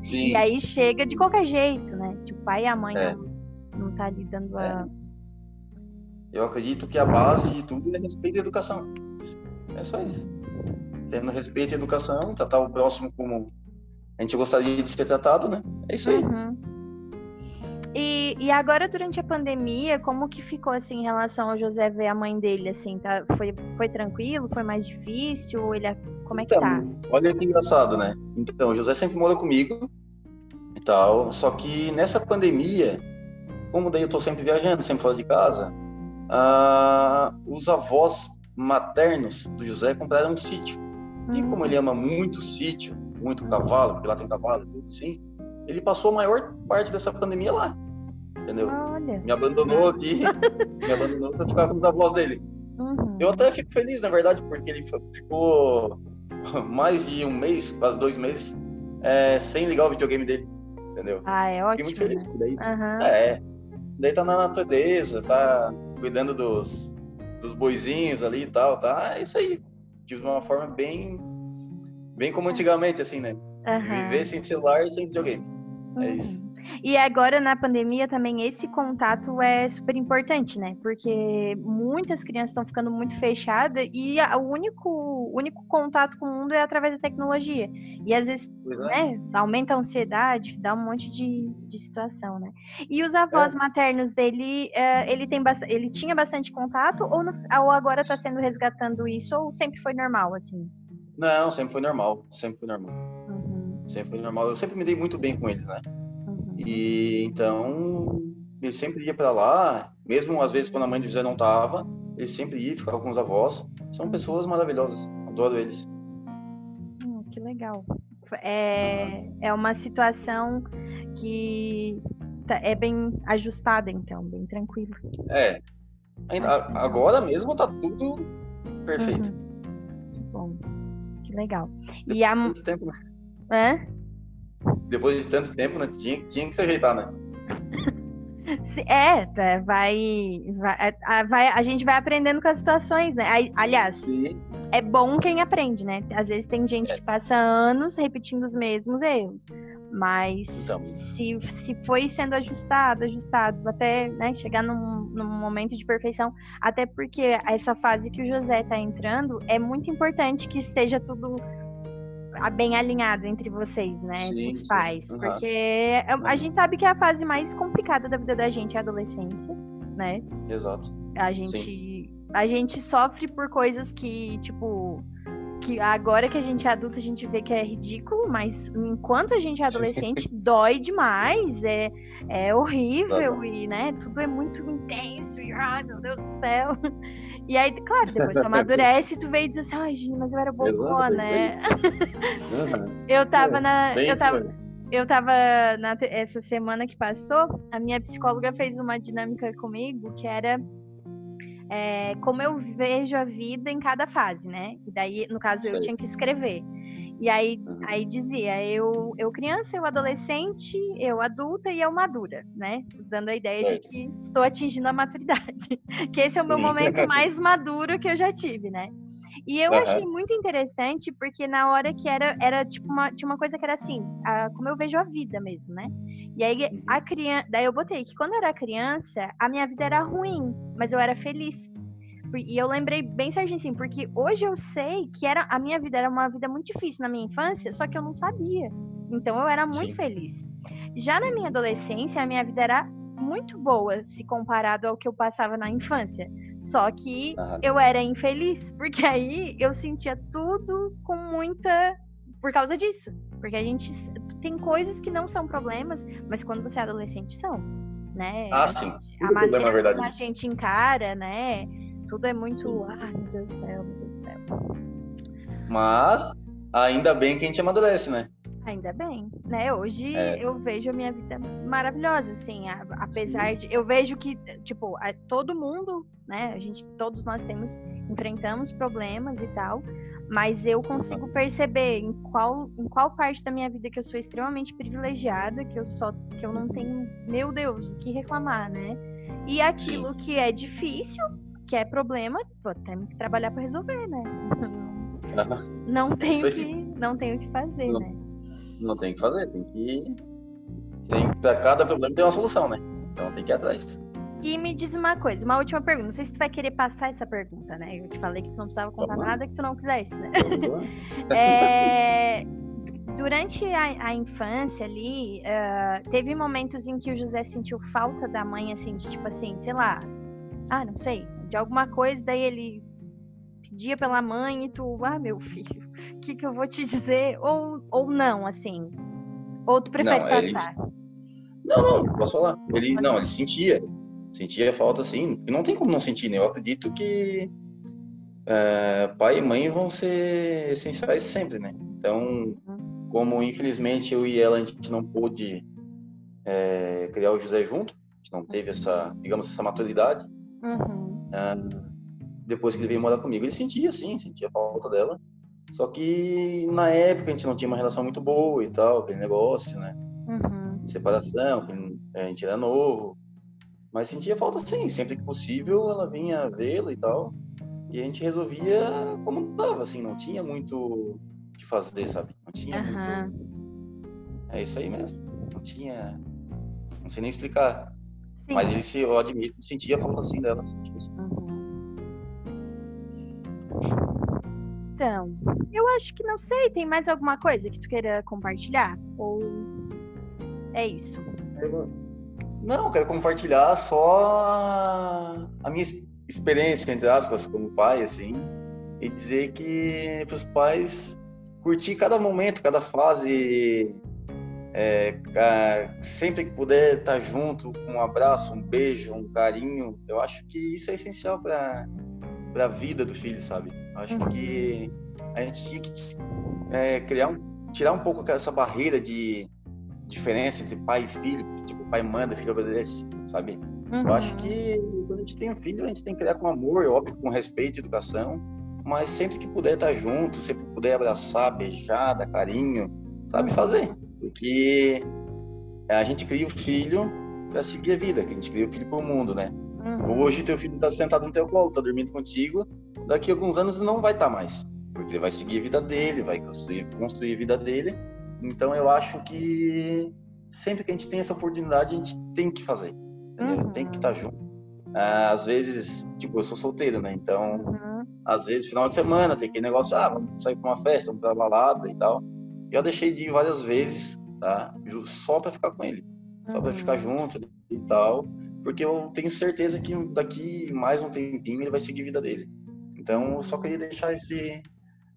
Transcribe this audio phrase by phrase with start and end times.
[0.03, 0.31] Sim.
[0.31, 2.17] E aí chega de qualquer jeito, né?
[2.19, 3.15] Se o pai e a mãe é.
[3.15, 3.34] não,
[3.77, 4.65] não tá ali dando a.
[4.65, 4.87] É.
[6.33, 8.93] Eu acredito que a base de tudo é respeito à educação.
[9.77, 10.29] É só isso.
[11.09, 13.47] Tendo respeito à educação, tratar o próximo como
[14.19, 15.63] a gente gostaria de ser tratado, né?
[15.89, 16.19] É isso aí.
[16.25, 16.57] Uhum.
[17.95, 22.09] E, e agora, durante a pandemia, como que ficou, assim, em relação ao José ver
[22.09, 23.25] a mãe dele, assim, tá?
[23.37, 24.49] Foi, foi tranquilo?
[24.53, 25.73] Foi mais difícil?
[25.73, 27.09] Ele, é, como é que então, tá?
[27.11, 28.17] Olha que engraçado, né?
[28.37, 29.89] Então, o José sempre mora comigo
[30.75, 32.99] e tal, só que nessa pandemia,
[33.75, 35.75] como daí eu tô sempre viajando, sempre fora de casa,
[36.29, 40.79] ah, os avós maternos do José compraram um sítio.
[41.33, 41.67] E como hum.
[41.67, 45.21] ele ama muito sítio, muito cavalo, porque lá tem cavalo e tudo assim,
[45.67, 47.77] ele passou a maior parte dessa pandemia lá
[48.43, 48.69] entendeu?
[48.69, 49.19] Olha.
[49.19, 50.21] Me abandonou aqui,
[50.79, 52.41] me abandonou pra ficar com os avós dele.
[52.79, 53.17] Uhum.
[53.19, 55.99] Eu até fico feliz, na verdade, porque ele ficou
[56.69, 58.57] mais de um mês, quase dois meses,
[59.03, 60.47] é, sem ligar o videogame dele,
[60.91, 61.23] entendeu?
[61.25, 61.71] Ah, é ótimo.
[61.71, 62.53] Fiquei muito feliz por daí.
[62.53, 63.07] Uhum.
[63.07, 63.43] É,
[63.99, 66.95] daí tá na natureza, tá cuidando dos,
[67.41, 69.15] dos boizinhos ali e tal, tá?
[69.17, 69.63] É isso aí.
[70.05, 71.19] De uma forma bem,
[72.17, 73.33] bem como antigamente, assim, né?
[73.67, 74.09] Uhum.
[74.11, 75.45] Viver sem celular e sem videogame.
[75.99, 76.54] É isso.
[76.85, 80.77] E agora na pandemia também esse contato é super importante, né?
[80.83, 86.53] Porque muitas crianças estão ficando muito fechadas e o único, único contato com o mundo
[86.53, 87.71] é através da tecnologia.
[88.05, 88.47] E às vezes
[88.91, 89.13] é.
[89.13, 92.53] né, aumenta a ansiedade, dá um monte de, de situação, né?
[92.91, 93.57] E os avós é.
[93.59, 98.41] maternos dele, uh, ele, tem ele tinha bastante contato ou, no, ou agora está sendo
[98.41, 100.71] resgatando isso ou sempre foi normal, assim?
[101.17, 102.95] Não, sempre foi normal, sempre foi normal.
[103.31, 103.89] Uhum.
[103.89, 104.49] Sempre foi normal.
[104.51, 105.81] Eu sempre me dei muito bem com eles, né?
[106.59, 108.21] E então
[108.63, 111.87] ele sempre ia para lá, mesmo às vezes quando a mãe de José não tava,
[112.17, 113.69] ele sempre ia, ficava com os avós.
[113.93, 115.89] São pessoas maravilhosas, adoro eles.
[117.05, 117.85] Hum, que legal.
[118.43, 119.39] É, uhum.
[119.43, 120.65] é uma situação
[121.17, 122.01] que
[122.47, 124.97] tá, é bem ajustada, então, bem tranquila.
[125.31, 125.61] É.
[126.75, 128.17] agora mesmo tá tudo
[128.85, 129.31] perfeito.
[129.31, 130.13] Uhum.
[130.13, 130.57] Que bom.
[131.25, 131.69] Que legal.
[132.07, 132.53] Depois e a...
[132.65, 132.95] tempo, né?
[133.51, 134.04] É?
[134.89, 135.87] Depois de tanto tempo, né?
[135.87, 137.13] Tinha, tinha que se ajeitar, né?
[138.87, 143.25] É, é, vai, vai, é, vai, a gente vai aprendendo com as situações, né?
[143.57, 144.39] Aliás, Sim.
[144.71, 146.03] é bom quem aprende, né?
[146.15, 146.97] Às vezes tem gente é.
[146.97, 149.47] que passa anos repetindo os mesmos erros,
[149.91, 150.85] mas então.
[151.15, 156.85] se, se foi sendo ajustado, ajustado, até né, chegar num, num momento de perfeição, até
[156.85, 161.37] porque essa fase que o José está entrando é muito importante que esteja tudo
[162.51, 164.15] bem alinhado entre vocês, né?
[164.17, 165.11] Sim, entre os pais.
[165.11, 165.19] Uhum.
[165.19, 168.79] Porque a gente sabe que é a fase mais complicada da vida da gente é
[168.79, 169.57] a adolescência,
[169.97, 170.23] né?
[170.49, 170.95] Exato.
[171.17, 175.03] A gente, a gente sofre por coisas que, tipo,
[175.61, 179.35] que agora que a gente é adulta a gente vê que é ridículo, mas enquanto
[179.35, 181.91] a gente é adolescente dói demais, é,
[182.29, 186.77] é horrível e, né, tudo é muito intenso e, ai meu Deus do céu.
[187.49, 190.33] E aí, claro, depois tu amadurece e tu veio e diz assim, ai, gente, mas
[190.33, 191.61] eu era boa, né?
[192.53, 193.05] Uhum.
[193.09, 193.95] eu tava é, na.
[193.97, 194.55] Eu tava,
[194.91, 195.33] eu tava
[195.79, 200.59] na, essa semana que passou, a minha psicóloga fez uma dinâmica comigo que era
[201.71, 204.77] é, como eu vejo a vida em cada fase, né?
[204.87, 205.77] E daí, no caso, Sei.
[205.77, 206.63] eu tinha que escrever.
[207.25, 207.81] E aí, uhum.
[207.87, 212.85] aí dizia, eu, eu criança, eu adolescente, eu adulta e eu madura, né?
[213.07, 213.83] Dando a ideia certo.
[213.83, 215.81] de que estou atingindo a maturidade.
[216.13, 218.91] que esse é o meu momento mais maduro que eu já tive, né?
[219.47, 219.79] E eu uhum.
[219.79, 223.65] achei muito interessante, porque na hora que era, era tipo uma, tinha uma coisa que
[223.65, 225.87] era assim, a, como eu vejo a vida mesmo, né?
[226.37, 226.83] E aí uhum.
[226.87, 230.55] a criança, daí eu botei que quando eu era criança, a minha vida era ruim,
[230.77, 231.73] mas eu era feliz.
[232.37, 235.99] E eu lembrei bem certinho assim, porque hoje eu sei que era a minha vida
[235.99, 238.71] era uma vida muito difícil na minha infância, só que eu não sabia.
[239.11, 239.95] Então eu era muito Sim.
[239.95, 240.45] feliz.
[240.97, 245.13] Já na minha adolescência, a minha vida era muito boa se comparado ao que eu
[245.13, 246.31] passava na infância.
[246.61, 247.59] Só que uhum.
[247.63, 251.97] eu era infeliz, porque aí eu sentia tudo com muita.
[252.41, 253.13] por causa disso.
[253.41, 253.91] Porque a gente
[254.41, 257.59] tem coisas que não são problemas, mas quando você é adolescente são.
[258.15, 258.49] Né?
[258.53, 258.91] Ah, sim.
[259.23, 261.67] A, a maneira problema, como a gente encara, né?
[262.09, 262.85] Tudo é muito.
[262.89, 264.39] Ai, meu Deus do céu, meu Deus do céu.
[265.69, 266.33] Mas
[266.73, 268.29] ainda bem que a gente amadurece, né?
[268.67, 269.73] Ainda bem, né?
[269.75, 270.43] Hoje é.
[270.43, 272.67] eu vejo a minha vida maravilhosa, assim,
[272.99, 273.57] apesar Sim.
[273.59, 274.97] de eu vejo que tipo
[275.29, 276.53] todo mundo, né?
[276.55, 277.79] A gente, todos nós temos
[278.11, 279.83] enfrentamos problemas e tal,
[280.29, 284.19] mas eu consigo perceber em qual, em qual parte da minha vida que eu sou
[284.19, 288.97] extremamente privilegiada, que eu só que eu não tenho, meu Deus, o que reclamar, né?
[289.47, 290.19] E aquilo Sim.
[290.21, 291.23] que é difícil,
[291.65, 294.23] que é problema, pô, temos que trabalhar para resolver, né?
[295.87, 298.15] Não é tenho que, não tenho o que fazer, não, né?
[298.81, 300.15] Não tem o que fazer, tem que
[301.09, 302.79] tem para cada problema tem uma solução, né?
[303.13, 304.03] Então tem que ir atrás.
[304.43, 306.07] E me diz uma coisa, uma última pergunta.
[306.07, 307.99] Não sei se tu vai querer passar essa pergunta, né?
[307.99, 310.31] Eu te falei que tu não precisava contar tá nada que tu não quisesse, né?
[311.35, 312.45] é,
[313.17, 318.45] durante a, a, infância ali, uh, teve momentos em que o José sentiu falta da
[318.45, 320.01] mãe, assim, de tipo assim, sei lá,
[320.69, 322.83] ah, não sei, de alguma coisa, daí ele
[323.63, 327.39] pedia pela mãe e tu, ah, meu filho, o que, que eu vou te dizer?
[327.41, 328.91] Ou, ou não, assim.
[329.65, 330.77] Ou tu prefere não, passar?
[330.77, 330.93] Ele...
[331.65, 332.59] Não, não, posso falar.
[332.75, 333.81] Ele, não, ele sentia.
[334.33, 335.41] Sentia falta, sim.
[335.47, 336.39] E não tem como não sentir, né?
[336.39, 337.49] Eu acredito que
[338.47, 341.73] é, pai e mãe vão ser essenciais sempre, né?
[341.99, 342.57] Então,
[343.13, 345.65] como infelizmente eu e ela a gente não pôde
[346.45, 350.27] é, criar o José junto, a gente não teve essa, digamos, essa maturidade.
[350.61, 351.14] Uhum.
[351.33, 351.55] É,
[352.47, 355.21] depois que ele veio morar comigo, ele sentia, sim, sentia falta dela.
[355.73, 359.19] Só que na época a gente não tinha uma relação muito boa e tal, aquele
[359.19, 359.95] negócio, né?
[360.29, 360.87] Uhum.
[360.87, 361.67] Separação,
[362.15, 363.19] a gente era novo.
[363.93, 367.33] Mas sentia falta sim, sempre que possível ela vinha vê-lo e tal.
[367.93, 368.91] E a gente resolvia
[369.25, 371.21] como dava, assim, não tinha muito o
[371.57, 372.35] que fazer, sabe?
[372.45, 373.31] Não tinha uhum.
[373.31, 373.55] muito.
[374.51, 375.19] É isso aí mesmo.
[375.53, 376.21] Não tinha.
[377.01, 377.93] Não sei nem explicar.
[378.49, 378.55] Sim.
[378.55, 380.67] Mas ele se, eu admito, sentia falta assim dela.
[380.67, 381.14] Sentia assim.
[384.95, 385.37] Então,
[385.73, 388.97] eu acho que não sei, tem mais alguma coisa que tu queira compartilhar?
[389.19, 389.41] Ou
[390.73, 391.21] é isso?
[391.61, 391.69] É,
[392.63, 395.85] não, quero compartilhar só a minha
[396.29, 398.35] experiência, entre aspas, como pai, assim,
[399.01, 401.19] e dizer que para os pais
[401.63, 403.95] curtir cada momento, cada fase,
[404.75, 405.19] é,
[406.01, 410.91] sempre que puder estar junto, um abraço, um beijo, um carinho, eu acho que isso
[410.91, 411.87] é essencial para
[412.63, 413.71] a vida do filho, sabe?
[413.97, 414.91] Acho que
[415.35, 416.17] a gente tinha que
[416.71, 419.49] é, criar um, tirar um pouco essa barreira de
[420.07, 423.59] diferença entre pai e filho, tipo, o pai manda, o filho obedece, sabe?
[423.91, 424.03] Uhum.
[424.03, 426.47] Eu acho que quando a gente tem um filho, a gente tem que criar com
[426.47, 428.41] amor, óbvio, com respeito e educação,
[428.85, 432.91] mas sempre que puder estar junto, sempre que puder abraçar, beijar, dar carinho,
[433.29, 433.89] sabe fazer.
[434.21, 435.03] Porque
[435.89, 437.11] a gente cria o filho
[437.51, 439.53] para seguir a vida, que a gente cria o filho para o mundo, né?
[439.85, 440.23] Uhum.
[440.23, 442.67] Hoje teu filho está sentado no teu colo, está dormindo contigo,
[443.07, 445.81] daqui a alguns anos não vai estar tá mais, porque ele vai seguir a vida
[445.81, 447.95] dele, vai construir, construir a vida dele,
[448.43, 450.13] então eu acho que
[450.51, 452.95] sempre que a gente tem essa oportunidade, a gente tem que fazer.
[453.41, 453.71] Uhum.
[453.71, 454.53] Tem que estar junto.
[454.95, 457.13] Ah, às vezes, tipo, eu sou solteiro, né?
[457.13, 458.05] Então, uhum.
[458.25, 461.21] às vezes, final de semana, tem aquele negócio, ah, vamos sair pra uma festa, vamos
[461.21, 462.23] pra balada e tal.
[462.71, 464.73] Eu deixei de ir várias vezes, tá?
[465.05, 466.05] Só pra ficar com ele.
[466.49, 466.65] Só uhum.
[466.65, 468.29] pra ficar junto e tal.
[468.65, 472.49] Porque eu tenho certeza que daqui mais um tempinho ele vai seguir a vida dele.
[472.97, 474.63] Então, eu só queria deixar esse,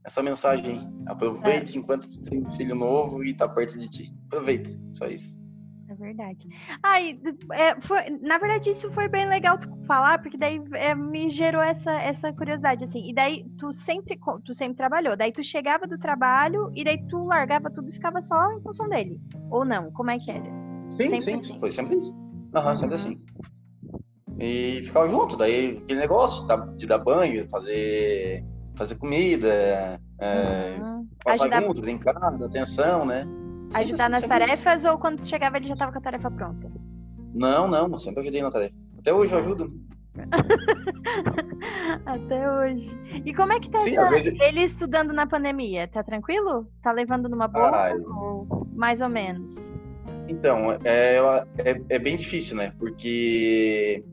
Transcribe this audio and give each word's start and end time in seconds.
essa 0.05 0.21
mensagem. 0.21 0.81
Aproveite 1.07 1.77
é. 1.77 1.79
enquanto 1.79 2.03
você 2.03 2.29
tem 2.29 2.45
um 2.45 2.51
filho 2.51 2.75
novo 2.75 3.23
e 3.23 3.31
está 3.31 3.47
perto 3.47 3.79
de 3.79 3.89
ti. 3.89 4.13
Aproveite, 4.25 4.77
só 4.91 5.07
isso. 5.07 5.47
É 5.89 5.95
verdade. 5.95 6.49
Ai, 6.83 7.17
é, 7.53 7.79
foi, 7.79 8.09
na 8.21 8.37
verdade, 8.37 8.71
isso 8.71 8.91
foi 8.91 9.07
bem 9.07 9.25
legal 9.29 9.57
tu 9.57 9.69
falar, 9.85 10.21
porque 10.21 10.37
daí 10.37 10.61
é, 10.73 10.93
me 10.93 11.29
gerou 11.29 11.61
essa, 11.61 11.93
essa 11.93 12.33
curiosidade, 12.33 12.83
assim. 12.83 13.09
E 13.09 13.15
daí 13.15 13.45
tu 13.57 13.71
sempre, 13.71 14.19
tu 14.43 14.53
sempre 14.53 14.75
trabalhou. 14.75 15.15
Daí 15.15 15.31
tu 15.31 15.41
chegava 15.41 15.87
do 15.87 15.97
trabalho 15.97 16.69
e 16.75 16.83
daí 16.83 17.01
tu 17.07 17.23
largava 17.23 17.71
tudo 17.71 17.89
e 17.89 17.93
ficava 17.93 18.19
só 18.19 18.51
em 18.51 18.61
função 18.61 18.89
dele. 18.89 19.17
Ou 19.49 19.63
não? 19.63 19.89
Como 19.93 20.11
é 20.11 20.19
que 20.19 20.29
era? 20.29 20.51
Sim, 20.89 21.17
sempre 21.17 21.19
sim, 21.19 21.33
assim. 21.35 21.59
foi 21.59 21.71
sempre 21.71 21.97
isso. 21.97 22.26
Uhum, 22.61 22.69
uhum. 22.69 22.75
sempre 22.75 22.95
assim. 22.95 23.21
E 24.39 24.81
ficava 24.83 25.07
junto, 25.07 25.35
daí 25.35 25.79
aquele 25.83 25.99
negócio 25.99 26.47
de 26.75 26.85
dar 26.85 26.99
banho, 26.99 27.47
fazer 27.49 28.45
fazer 28.75 28.95
comida, 28.95 29.99
é, 30.19 30.77
uhum. 30.79 31.07
passar 31.23 31.45
Ajudar... 31.45 31.63
junto, 31.63 31.81
brincar, 31.81 32.13
dar 32.13 32.45
atenção, 32.45 33.05
né? 33.05 33.23
Sempre, 33.71 33.81
Ajudar 33.81 34.09
nas 34.09 34.21
tarefas 34.21 34.83
isso. 34.83 34.91
ou 34.91 34.99
quando 34.99 35.25
chegava 35.25 35.57
ele 35.57 35.67
já 35.67 35.73
estava 35.73 35.91
com 35.91 35.97
a 35.97 36.01
tarefa 36.01 36.29
pronta? 36.29 36.71
Não, 37.33 37.67
não, 37.67 37.97
sempre 37.97 38.21
ajudei 38.21 38.41
na 38.41 38.51
tarefa. 38.51 38.75
Até 38.99 39.11
hoje 39.11 39.33
eu 39.33 39.39
ajudo. 39.39 39.73
Até 42.05 42.51
hoje. 42.51 42.97
E 43.25 43.33
como 43.33 43.53
é 43.53 43.59
que 43.59 43.69
tá 43.69 43.79
Sim, 43.79 43.95
vezes... 44.09 44.39
ele 44.39 44.63
estudando 44.63 45.13
na 45.13 45.27
pandemia? 45.27 45.87
Tá 45.87 46.03
tranquilo? 46.03 46.67
Tá 46.81 46.91
levando 46.91 47.27
numa 47.29 47.47
boa? 47.47 47.93
Ou 47.93 48.67
mais 48.75 49.01
ou 49.01 49.09
menos? 49.09 49.53
Então, 50.27 50.73
é, 50.83 51.17
é, 51.57 51.81
é, 51.89 51.99
bem 51.99 52.17
difícil, 52.17 52.57
né? 52.57 52.73
Porque 52.77 54.03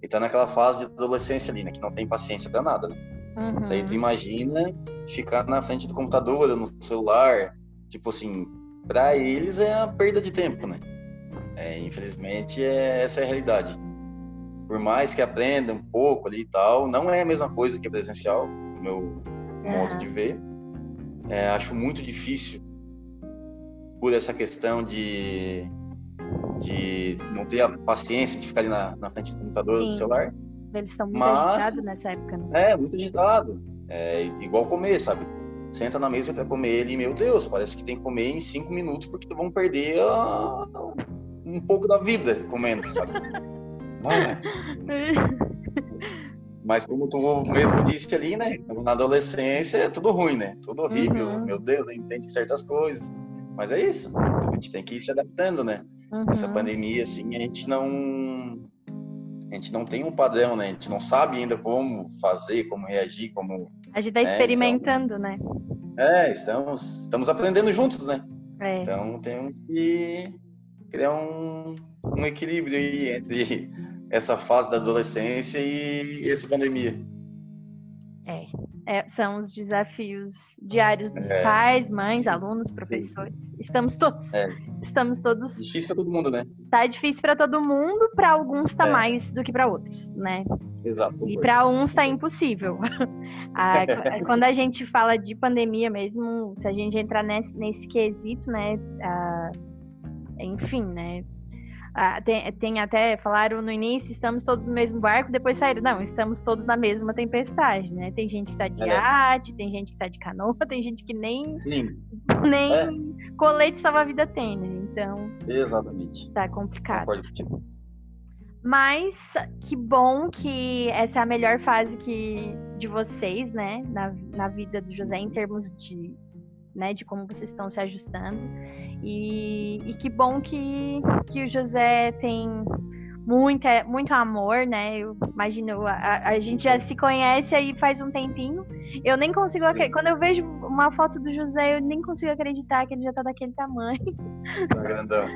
ele 0.00 0.08
tá 0.08 0.20
naquela 0.20 0.46
fase 0.46 0.80
de 0.80 0.84
adolescência 0.84 1.52
ali, 1.52 1.64
né? 1.64 1.72
Que 1.72 1.80
não 1.80 1.92
tem 1.92 2.06
paciência 2.06 2.50
pra 2.50 2.62
nada, 2.62 2.88
né? 2.88 2.96
Uhum. 3.36 3.68
Daí 3.68 3.82
tu 3.82 3.94
imagina 3.94 4.74
ficar 5.08 5.46
na 5.46 5.60
frente 5.60 5.86
do 5.88 5.94
computador, 5.94 6.48
no 6.56 6.66
celular, 6.82 7.54
tipo 7.88 8.10
assim, 8.10 8.46
para 8.86 9.16
eles 9.16 9.60
é 9.60 9.74
a 9.74 9.86
perda 9.86 10.20
de 10.20 10.30
tempo, 10.30 10.66
né? 10.66 10.78
É, 11.56 11.78
infelizmente, 11.78 12.62
é, 12.62 13.02
essa 13.02 13.20
é 13.20 13.24
a 13.24 13.26
realidade. 13.26 13.76
Por 14.66 14.78
mais 14.78 15.14
que 15.14 15.22
aprenda 15.22 15.72
um 15.72 15.82
pouco 15.82 16.28
ali 16.28 16.40
e 16.40 16.46
tal, 16.46 16.86
não 16.88 17.10
é 17.10 17.22
a 17.22 17.24
mesma 17.24 17.48
coisa 17.48 17.78
que 17.78 17.90
presencial, 17.90 18.46
no 18.46 18.82
meu 18.82 19.22
modo 19.64 19.96
de 19.98 20.08
ver. 20.08 20.38
É, 21.28 21.48
acho 21.48 21.74
muito 21.74 22.02
difícil 22.02 22.65
por 24.00 24.12
essa 24.12 24.32
questão 24.32 24.82
de, 24.82 25.68
de 26.60 27.18
não 27.34 27.44
ter 27.46 27.62
a 27.62 27.68
paciência 27.68 28.40
de 28.40 28.46
ficar 28.46 28.60
ali 28.60 28.68
na, 28.68 28.96
na 28.96 29.10
frente 29.10 29.34
do 29.34 29.40
computador, 29.40 29.80
Sim. 29.80 29.88
do 29.88 29.92
celular. 29.92 30.34
Eles 30.74 30.90
estão 30.90 31.06
muito 31.06 31.18
Mas, 31.18 31.38
agitados 31.38 31.84
nessa 31.84 32.10
época, 32.10 32.36
né? 32.36 32.70
É, 32.70 32.76
muito 32.76 32.96
agitado. 32.96 33.62
É 33.88 34.24
igual 34.40 34.66
comer, 34.66 35.00
sabe? 35.00 35.26
Senta 35.72 35.98
na 35.98 36.08
mesa 36.08 36.32
para 36.32 36.44
comer 36.44 36.68
ele, 36.68 36.96
meu 36.96 37.14
Deus, 37.14 37.46
parece 37.46 37.76
que 37.76 37.84
tem 37.84 37.96
que 37.96 38.02
comer 38.02 38.30
em 38.30 38.40
cinco 38.40 38.72
minutos 38.72 39.08
porque 39.08 39.32
vão 39.34 39.50
perder 39.50 40.00
a... 40.00 40.66
um 41.44 41.60
pouco 41.60 41.86
da 41.86 41.98
vida 41.98 42.34
comendo, 42.48 42.88
sabe? 42.88 43.12
Mas 46.64 46.84
como 46.84 47.08
tu 47.08 47.44
mesmo 47.48 47.84
disse 47.84 48.12
ali, 48.14 48.36
né? 48.36 48.58
Na 48.82 48.92
adolescência 48.92 49.78
é 49.78 49.88
tudo 49.88 50.10
ruim, 50.10 50.36
né? 50.36 50.56
Tudo 50.64 50.82
horrível. 50.82 51.28
Uhum. 51.28 51.44
Meu 51.44 51.60
Deus, 51.60 51.88
entende 51.88 52.32
certas 52.32 52.64
coisas. 52.64 53.14
Mas 53.56 53.72
é 53.72 53.80
isso. 53.80 54.16
A 54.18 54.54
gente 54.54 54.70
tem 54.70 54.82
que 54.82 54.96
ir 54.96 55.00
se 55.00 55.10
adaptando, 55.10 55.64
né? 55.64 55.84
Uhum. 56.12 56.26
Essa 56.30 56.48
pandemia, 56.48 57.02
assim, 57.02 57.34
a 57.34 57.38
gente 57.38 57.68
não. 57.68 58.60
A 59.50 59.54
gente 59.54 59.72
não 59.72 59.84
tem 59.84 60.04
um 60.04 60.12
padrão, 60.12 60.56
né? 60.56 60.66
A 60.66 60.72
gente 60.72 60.90
não 60.90 61.00
sabe 61.00 61.38
ainda 61.38 61.56
como 61.56 62.10
fazer, 62.20 62.64
como 62.64 62.86
reagir, 62.86 63.32
como. 63.32 63.70
A 63.94 64.00
gente 64.00 64.12
tá 64.12 64.22
né? 64.22 64.30
experimentando, 64.30 65.14
então... 65.14 65.18
né? 65.18 65.38
É, 65.98 66.30
estamos, 66.30 67.04
estamos 67.04 67.28
aprendendo 67.28 67.72
juntos, 67.72 68.06
né? 68.06 68.22
É. 68.60 68.82
Então 68.82 69.18
temos 69.20 69.60
que 69.62 70.22
criar 70.90 71.12
um, 71.12 71.74
um 72.04 72.26
equilíbrio 72.26 72.76
aí 72.76 73.10
entre 73.10 73.70
essa 74.10 74.36
fase 74.36 74.70
da 74.70 74.76
adolescência 74.76 75.58
e 75.58 76.30
essa 76.30 76.48
pandemia. 76.48 76.94
É, 78.86 78.98
é 78.98 79.08
são 79.08 79.38
os 79.38 79.52
desafios 79.52 80.32
diários 80.60 81.10
dos 81.10 81.28
é. 81.30 81.42
pais, 81.42 81.90
mães, 81.90 82.26
alunos, 82.26 82.70
professores. 82.70 83.54
Estamos 83.58 83.96
todos, 83.96 84.32
é. 84.32 84.48
estamos 84.82 85.20
todos. 85.20 85.56
Difícil 85.56 85.88
para 85.88 85.96
todo 85.96 86.10
mundo, 86.10 86.30
né? 86.30 86.44
Tá 86.70 86.86
difícil 86.86 87.20
para 87.20 87.36
todo 87.36 87.60
mundo, 87.60 88.10
para 88.14 88.30
alguns 88.30 88.74
tá 88.74 88.86
é. 88.86 88.90
mais 88.90 89.30
do 89.30 89.42
que 89.42 89.52
para 89.52 89.66
outros, 89.66 90.12
né? 90.14 90.44
Exato. 90.84 91.28
E 91.28 91.38
para 91.38 91.66
uns 91.66 91.92
tá 91.92 92.06
impossível. 92.06 92.78
a, 93.54 93.84
quando 94.24 94.44
a 94.44 94.52
gente 94.52 94.86
fala 94.86 95.16
de 95.16 95.34
pandemia 95.34 95.90
mesmo, 95.90 96.54
se 96.58 96.68
a 96.68 96.72
gente 96.72 96.96
entrar 96.96 97.22
nesse, 97.22 97.56
nesse 97.56 97.86
quesito, 97.88 98.50
né? 98.50 98.78
A, 99.02 99.50
enfim, 100.38 100.82
né? 100.82 101.24
Ah, 101.98 102.20
tem, 102.20 102.52
tem, 102.52 102.78
até, 102.78 103.16
falaram 103.16 103.62
no 103.62 103.70
início, 103.70 104.12
estamos 104.12 104.44
todos 104.44 104.66
no 104.66 104.74
mesmo 104.74 105.00
barco, 105.00 105.32
depois 105.32 105.56
saíram, 105.56 105.80
não, 105.80 106.02
estamos 106.02 106.40
todos 106.40 106.66
na 106.66 106.76
mesma 106.76 107.14
tempestade, 107.14 107.90
né? 107.90 108.10
Tem 108.10 108.28
gente 108.28 108.52
que 108.52 108.58
tá 108.58 108.68
de 108.68 108.82
é. 108.82 109.54
tem 109.56 109.70
gente 109.70 109.92
que 109.92 109.98
tá 109.98 110.06
de 110.06 110.18
canoa, 110.18 110.54
tem 110.68 110.82
gente 110.82 111.02
que 111.02 111.14
nem, 111.14 111.50
Sim. 111.52 111.88
nem 112.46 112.74
é. 112.74 112.88
colete 113.38 113.78
salva-vida 113.78 114.26
tem, 114.26 114.58
né? 114.58 114.68
Então. 114.92 115.30
Exatamente. 115.48 116.30
Tá 116.32 116.46
complicado. 116.50 117.10
Mas 118.62 119.32
que 119.66 119.74
bom 119.74 120.28
que 120.28 120.90
essa 120.90 121.20
é 121.20 121.22
a 121.22 121.26
melhor 121.26 121.60
fase 121.60 121.96
que, 121.96 122.54
de 122.76 122.88
vocês, 122.88 123.50
né? 123.54 123.82
Na, 123.88 124.12
na 124.34 124.48
vida 124.48 124.82
do 124.82 124.94
José, 124.94 125.16
em 125.16 125.30
termos 125.30 125.70
de 125.70 126.14
né, 126.76 126.94
de 126.94 127.04
como 127.04 127.26
vocês 127.26 127.50
estão 127.50 127.68
se 127.68 127.80
ajustando. 127.80 128.38
E, 129.02 129.80
e 129.84 129.94
que 129.94 130.10
bom 130.10 130.40
que, 130.40 131.00
que 131.26 131.44
o 131.44 131.48
José 131.48 132.12
tem 132.12 132.48
muita, 133.26 133.82
muito 133.84 134.14
amor, 134.14 134.66
né? 134.66 134.98
Eu 134.98 135.16
imagino, 135.34 135.86
a, 135.86 136.28
a 136.28 136.38
gente 136.38 136.64
já 136.64 136.78
se 136.78 136.94
conhece 136.94 137.54
aí 137.54 137.74
faz 137.74 138.00
um 138.00 138.10
tempinho. 138.10 138.64
Eu 139.04 139.16
nem 139.16 139.32
consigo 139.32 139.64
acreditar. 139.64 139.92
Quando 139.92 140.06
eu 140.06 140.18
vejo 140.18 140.44
uma 140.44 140.92
foto 140.92 141.18
do 141.18 141.32
José, 141.32 141.76
eu 141.76 141.80
nem 141.80 142.00
consigo 142.00 142.30
acreditar 142.30 142.86
que 142.86 142.94
ele 142.94 143.02
já 143.02 143.12
tá 143.12 143.22
daquele 143.22 143.52
tamanho. 143.52 144.14
Tá 144.68 144.80
grandão. 144.80 145.26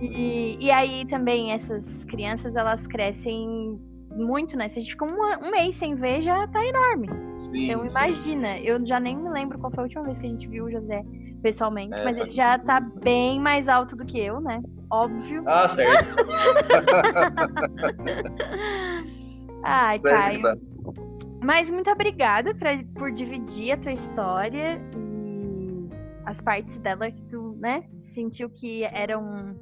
e, 0.00 0.58
e 0.60 0.70
aí 0.70 1.06
também 1.06 1.52
essas 1.52 2.04
crianças, 2.04 2.56
elas 2.56 2.86
crescem 2.86 3.80
muito, 4.14 4.56
né? 4.56 4.68
Se 4.68 4.78
a 4.78 4.82
gente 4.82 4.92
ficou 4.92 5.08
um, 5.08 5.46
um 5.46 5.50
mês 5.50 5.74
sem 5.74 5.94
ver, 5.94 6.22
já 6.22 6.46
tá 6.48 6.64
enorme. 6.64 7.08
Sim, 7.36 7.64
então 7.64 7.84
imagina, 7.84 8.56
sim. 8.56 8.64
eu 8.64 8.86
já 8.86 9.00
nem 9.00 9.16
me 9.16 9.28
lembro 9.28 9.58
qual 9.58 9.72
foi 9.72 9.80
a 9.80 9.84
última 9.84 10.04
vez 10.04 10.18
que 10.18 10.26
a 10.26 10.30
gente 10.30 10.48
viu 10.48 10.66
o 10.66 10.70
José 10.70 11.04
pessoalmente, 11.42 11.98
é, 11.98 12.04
mas 12.04 12.16
ele 12.16 12.30
já 12.30 12.58
tá 12.58 12.80
bem 12.80 13.38
mais 13.38 13.68
alto 13.68 13.94
do 13.94 14.06
que 14.06 14.18
eu, 14.18 14.40
né? 14.40 14.62
Óbvio. 14.90 15.42
Ah, 15.46 15.68
certo. 15.68 16.14
Ai, 19.62 19.98
certo, 19.98 20.24
Caio. 20.24 20.42
Tá. 20.42 20.56
Mas 21.42 21.68
muito 21.68 21.90
obrigada 21.90 22.54
pra, 22.54 22.82
por 22.94 23.10
dividir 23.10 23.72
a 23.72 23.76
tua 23.76 23.92
história 23.92 24.80
e 24.96 25.90
as 26.24 26.40
partes 26.40 26.78
dela 26.78 27.10
que 27.10 27.20
tu, 27.24 27.54
né, 27.60 27.84
sentiu 27.98 28.48
que 28.48 28.84
eram 28.84 29.54